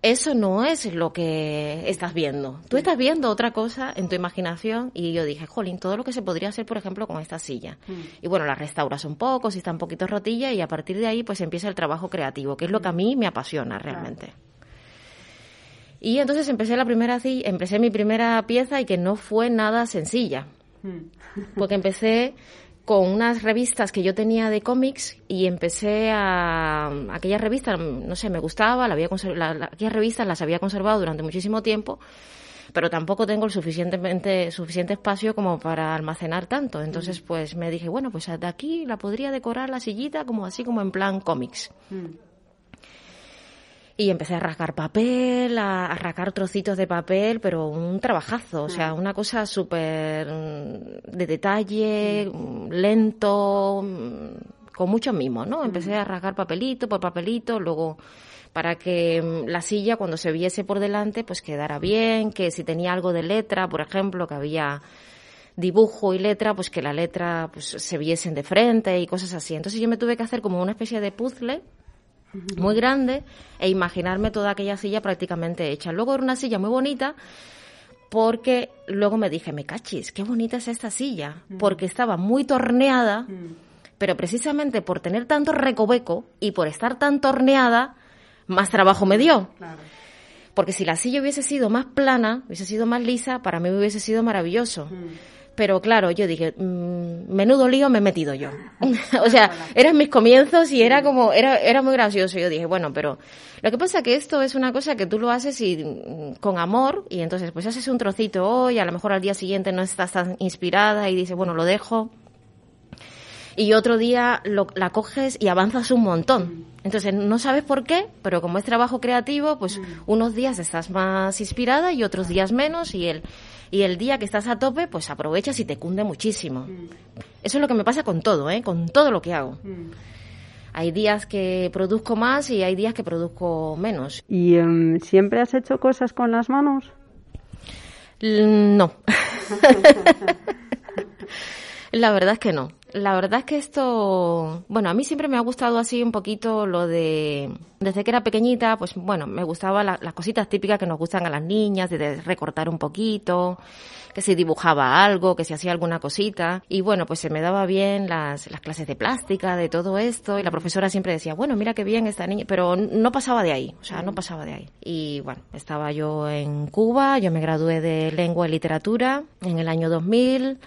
eso 0.00 0.34
no 0.34 0.64
es 0.64 0.94
lo 0.94 1.12
que 1.12 1.88
estás 1.88 2.14
viendo. 2.14 2.60
Tú 2.68 2.76
estás 2.76 2.96
viendo 2.96 3.30
otra 3.30 3.50
cosa 3.52 3.92
en 3.94 4.08
tu 4.08 4.14
imaginación 4.14 4.92
y 4.94 5.12
yo 5.12 5.24
dije, 5.24 5.46
jolín, 5.46 5.78
todo 5.78 5.96
lo 5.96 6.04
que 6.04 6.12
se 6.12 6.22
podría 6.22 6.50
hacer, 6.50 6.66
por 6.66 6.76
ejemplo, 6.76 7.08
con 7.08 7.20
esta 7.20 7.40
silla. 7.40 7.78
Y 8.22 8.28
bueno, 8.28 8.46
la 8.46 8.54
restauras 8.54 9.04
un 9.04 9.16
poco, 9.16 9.50
si 9.50 9.58
está 9.58 9.72
un 9.72 9.78
poquito 9.78 10.06
rotilla 10.06 10.52
y 10.52 10.60
a 10.60 10.68
partir 10.68 10.98
de 10.98 11.08
ahí 11.08 11.24
pues 11.24 11.40
empieza 11.40 11.68
el 11.68 11.74
trabajo 11.74 12.08
creativo, 12.10 12.56
que 12.56 12.66
es 12.66 12.70
lo 12.70 12.80
que 12.80 12.88
a 12.88 12.92
mí 12.92 13.16
me 13.16 13.26
apasiona 13.26 13.78
realmente. 13.78 14.32
Y 16.00 16.18
entonces 16.18 16.48
empecé 16.48 16.76
la 16.76 16.84
primera 16.84 17.18
empecé 17.24 17.80
mi 17.80 17.90
primera 17.90 18.46
pieza 18.46 18.80
y 18.80 18.84
que 18.84 18.98
no 18.98 19.16
fue 19.16 19.50
nada 19.50 19.86
sencilla. 19.86 20.46
Porque 21.56 21.74
empecé 21.74 22.34
con 22.88 23.06
unas 23.06 23.42
revistas 23.42 23.92
que 23.92 24.02
yo 24.02 24.14
tenía 24.14 24.48
de 24.48 24.62
cómics 24.62 25.18
y 25.28 25.44
empecé 25.44 26.10
a 26.10 26.90
aquellas 27.12 27.38
revistas, 27.38 27.78
no 27.78 28.16
sé, 28.16 28.30
me 28.30 28.38
gustaba, 28.38 28.88
la 28.88 28.94
había 28.94 29.10
la- 29.34 29.52
la- 29.52 29.66
aquellas 29.66 29.92
revistas 29.92 30.26
las 30.26 30.40
había 30.40 30.58
conservado 30.58 30.98
durante 30.98 31.22
muchísimo 31.22 31.62
tiempo, 31.62 31.98
pero 32.72 32.88
tampoco 32.88 33.26
tengo 33.26 33.44
el 33.44 33.50
suficientemente 33.50 34.50
suficiente 34.50 34.94
espacio 34.94 35.34
como 35.34 35.58
para 35.58 35.94
almacenar 35.94 36.46
tanto. 36.46 36.80
Entonces, 36.82 37.20
pues 37.20 37.54
me 37.56 37.70
dije, 37.70 37.90
bueno, 37.90 38.10
pues 38.10 38.24
de 38.26 38.46
aquí 38.46 38.86
la 38.86 38.96
podría 38.96 39.30
decorar 39.32 39.68
la 39.68 39.80
sillita 39.80 40.24
como 40.24 40.46
así 40.46 40.64
como 40.64 40.80
en 40.80 40.90
plan 40.90 41.20
cómics. 41.20 41.70
Y 44.00 44.10
empecé 44.10 44.36
a 44.36 44.38
rasgar 44.38 44.76
papel, 44.76 45.58
a, 45.58 45.86
a 45.86 45.94
rasgar 45.96 46.30
trocitos 46.30 46.78
de 46.78 46.86
papel, 46.86 47.40
pero 47.40 47.66
un 47.66 47.98
trabajazo, 47.98 48.62
o 48.62 48.68
sea, 48.68 48.94
una 48.94 49.12
cosa 49.12 49.44
súper 49.44 50.24
mm, 50.28 51.16
de 51.16 51.26
detalle, 51.26 52.30
mm, 52.32 52.70
lento, 52.70 53.82
mm, 53.82 54.72
con 54.72 54.88
mucho 54.88 55.12
mimo, 55.12 55.44
¿no? 55.44 55.64
Empecé 55.64 55.96
a 55.96 56.04
rasgar 56.04 56.36
papelito 56.36 56.88
por 56.88 57.00
papelito, 57.00 57.58
luego 57.58 57.98
para 58.52 58.76
que 58.76 59.20
la 59.48 59.60
silla 59.62 59.96
cuando 59.96 60.16
se 60.16 60.30
viese 60.30 60.62
por 60.62 60.78
delante 60.78 61.24
pues 61.24 61.42
quedara 61.42 61.80
bien, 61.80 62.30
que 62.30 62.52
si 62.52 62.62
tenía 62.62 62.92
algo 62.92 63.12
de 63.12 63.24
letra, 63.24 63.68
por 63.68 63.80
ejemplo, 63.80 64.28
que 64.28 64.34
había 64.34 64.80
dibujo 65.56 66.14
y 66.14 66.20
letra, 66.20 66.54
pues 66.54 66.70
que 66.70 66.82
la 66.82 66.92
letra 66.92 67.50
pues 67.52 67.66
se 67.66 67.98
viesen 67.98 68.36
de 68.36 68.44
frente 68.44 69.00
y 69.00 69.08
cosas 69.08 69.34
así. 69.34 69.56
Entonces 69.56 69.80
yo 69.80 69.88
me 69.88 69.96
tuve 69.96 70.16
que 70.16 70.22
hacer 70.22 70.40
como 70.40 70.62
una 70.62 70.70
especie 70.70 71.00
de 71.00 71.10
puzzle 71.10 71.62
muy 72.56 72.74
grande 72.74 73.24
e 73.58 73.68
imaginarme 73.68 74.30
toda 74.30 74.50
aquella 74.50 74.76
silla 74.76 75.00
prácticamente 75.00 75.70
hecha. 75.70 75.92
Luego 75.92 76.14
era 76.14 76.22
una 76.22 76.36
silla 76.36 76.58
muy 76.58 76.70
bonita 76.70 77.14
porque 78.08 78.70
luego 78.86 79.16
me 79.16 79.30
dije, 79.30 79.52
me 79.52 79.64
cachis, 79.64 80.12
qué 80.12 80.24
bonita 80.24 80.56
es 80.56 80.68
esta 80.68 80.90
silla, 80.90 81.42
porque 81.58 81.84
estaba 81.84 82.16
muy 82.16 82.44
torneada, 82.44 83.26
pero 83.98 84.16
precisamente 84.16 84.80
por 84.80 85.00
tener 85.00 85.26
tanto 85.26 85.52
recoveco 85.52 86.24
y 86.40 86.52
por 86.52 86.68
estar 86.68 86.98
tan 86.98 87.20
torneada, 87.20 87.96
más 88.46 88.70
trabajo 88.70 89.04
me 89.04 89.18
dio. 89.18 89.48
Porque 90.54 90.72
si 90.72 90.84
la 90.84 90.96
silla 90.96 91.20
hubiese 91.20 91.42
sido 91.42 91.70
más 91.70 91.84
plana, 91.84 92.42
hubiese 92.46 92.64
sido 92.64 92.86
más 92.86 93.02
lisa, 93.02 93.42
para 93.42 93.60
mí 93.60 93.70
hubiese 93.70 94.00
sido 94.00 94.22
maravilloso. 94.22 94.88
Pero 95.58 95.80
claro, 95.82 96.12
yo 96.12 96.28
dije, 96.28 96.54
mm, 96.56 97.34
menudo 97.34 97.66
lío 97.68 97.90
me 97.90 97.98
he 97.98 98.00
metido 98.00 98.32
yo. 98.32 98.50
o 99.26 99.28
sea, 99.28 99.50
eran 99.74 99.96
mis 99.96 100.08
comienzos 100.08 100.70
y 100.70 100.82
era 100.84 101.02
como, 101.02 101.32
era, 101.32 101.56
era 101.58 101.82
muy 101.82 101.92
gracioso. 101.94 102.38
Yo 102.38 102.48
dije, 102.48 102.64
bueno, 102.64 102.92
pero 102.92 103.18
lo 103.60 103.70
que 103.72 103.76
pasa 103.76 104.04
que 104.04 104.14
esto 104.14 104.40
es 104.40 104.54
una 104.54 104.72
cosa 104.72 104.94
que 104.94 105.06
tú 105.06 105.18
lo 105.18 105.30
haces 105.30 105.60
y, 105.60 105.76
mm, 105.84 106.34
con 106.36 106.58
amor 106.58 107.04
y 107.10 107.22
entonces 107.22 107.50
pues 107.50 107.66
haces 107.66 107.88
un 107.88 107.98
trocito 107.98 108.48
hoy, 108.48 108.78
a 108.78 108.84
lo 108.84 108.92
mejor 108.92 109.10
al 109.12 109.20
día 109.20 109.34
siguiente 109.34 109.72
no 109.72 109.82
estás 109.82 110.12
tan 110.12 110.36
inspirada 110.38 111.10
y 111.10 111.16
dices, 111.16 111.36
bueno, 111.36 111.54
lo 111.54 111.64
dejo. 111.64 112.08
Y 113.56 113.72
otro 113.72 113.98
día 113.98 114.40
lo- 114.44 114.68
la 114.76 114.90
coges 114.90 115.36
y 115.40 115.48
avanzas 115.48 115.90
un 115.90 116.02
montón. 116.04 116.66
Entonces 116.84 117.12
no 117.12 117.40
sabes 117.40 117.64
por 117.64 117.82
qué, 117.82 118.06
pero 118.22 118.40
como 118.40 118.58
es 118.58 118.64
trabajo 118.64 119.00
creativo, 119.00 119.58
pues 119.58 119.80
unos 120.06 120.36
días 120.36 120.60
estás 120.60 120.90
más 120.90 121.40
inspirada 121.40 121.92
y 121.92 122.04
otros 122.04 122.28
días 122.28 122.52
menos 122.52 122.94
y 122.94 123.08
el, 123.08 123.22
y 123.70 123.82
el 123.82 123.98
día 123.98 124.18
que 124.18 124.24
estás 124.24 124.46
a 124.48 124.58
tope, 124.58 124.88
pues 124.88 125.10
aprovechas 125.10 125.58
y 125.60 125.64
te 125.64 125.78
cunde 125.78 126.04
muchísimo. 126.04 126.66
Eso 127.42 127.58
es 127.58 127.60
lo 127.60 127.68
que 127.68 127.74
me 127.74 127.84
pasa 127.84 128.02
con 128.02 128.22
todo, 128.22 128.50
¿eh? 128.50 128.62
con 128.62 128.88
todo 128.88 129.10
lo 129.10 129.20
que 129.22 129.34
hago. 129.34 129.58
Hay 130.72 130.92
días 130.92 131.26
que 131.26 131.70
produzco 131.72 132.14
más 132.16 132.50
y 132.50 132.62
hay 132.62 132.76
días 132.76 132.94
que 132.94 133.02
produzco 133.02 133.76
menos. 133.76 134.22
¿Y 134.28 134.56
em, 134.56 135.00
siempre 135.00 135.40
has 135.40 135.54
hecho 135.54 135.78
cosas 135.80 136.12
con 136.12 136.30
las 136.30 136.48
manos? 136.48 136.84
L- 138.20 138.46
No. 138.76 138.92
La 141.90 142.12
verdad 142.12 142.34
es 142.34 142.38
que 142.38 142.52
no. 142.52 142.68
La 142.92 143.14
verdad 143.14 143.40
es 143.40 143.44
que 143.44 143.58
esto, 143.58 144.64
bueno, 144.68 144.88
a 144.88 144.94
mí 144.94 145.04
siempre 145.04 145.28
me 145.28 145.36
ha 145.36 145.40
gustado 145.40 145.78
así 145.78 146.02
un 146.02 146.10
poquito 146.12 146.66
lo 146.66 146.86
de, 146.86 147.50
desde 147.80 148.02
que 148.02 148.10
era 148.10 148.22
pequeñita, 148.24 148.76
pues 148.78 148.94
bueno, 148.94 149.26
me 149.26 149.42
gustaba 149.44 149.84
la- 149.84 149.98
las 150.00 150.14
cositas 150.14 150.48
típicas 150.48 150.78
que 150.78 150.86
nos 150.86 150.98
gustan 150.98 151.26
a 151.26 151.30
las 151.30 151.42
niñas, 151.42 151.90
de, 151.90 152.20
recortar 152.22 152.68
un 152.70 152.78
poquito, 152.78 153.58
que 154.14 154.22
se 154.22 154.34
dibujaba 154.34 155.04
algo, 155.04 155.36
que 155.36 155.44
se 155.44 155.52
hacía 155.52 155.70
alguna 155.72 155.98
cosita. 155.98 156.62
Y 156.68 156.80
bueno, 156.80 157.04
pues 157.04 157.20
se 157.20 157.28
me 157.30 157.42
daba 157.42 157.66
bien 157.66 158.08
las, 158.08 158.50
las 158.50 158.60
clases 158.62 158.86
de 158.86 158.96
plástica, 158.96 159.56
de 159.56 159.68
todo 159.68 159.98
esto, 159.98 160.38
y 160.38 160.42
la 160.42 160.50
profesora 160.50 160.88
siempre 160.88 161.12
decía, 161.12 161.34
bueno, 161.34 161.56
mira 161.56 161.74
qué 161.74 161.84
bien 161.84 162.06
esta 162.06 162.26
niña, 162.26 162.44
pero 162.48 162.74
no 162.76 163.12
pasaba 163.12 163.42
de 163.42 163.52
ahí, 163.52 163.74
o 163.80 163.84
sea, 163.84 164.00
no 164.02 164.14
pasaba 164.14 164.46
de 164.46 164.54
ahí. 164.54 164.70
Y 164.82 165.20
bueno, 165.20 165.42
estaba 165.52 165.92
yo 165.92 166.28
en 166.28 166.68
Cuba, 166.68 167.18
yo 167.18 167.30
me 167.30 167.40
gradué 167.40 167.80
de 167.82 168.12
lengua 168.12 168.48
y 168.48 168.50
literatura 168.50 169.24
en 169.42 169.58
el 169.58 169.68
año 169.68 169.90
2000. 169.90 170.58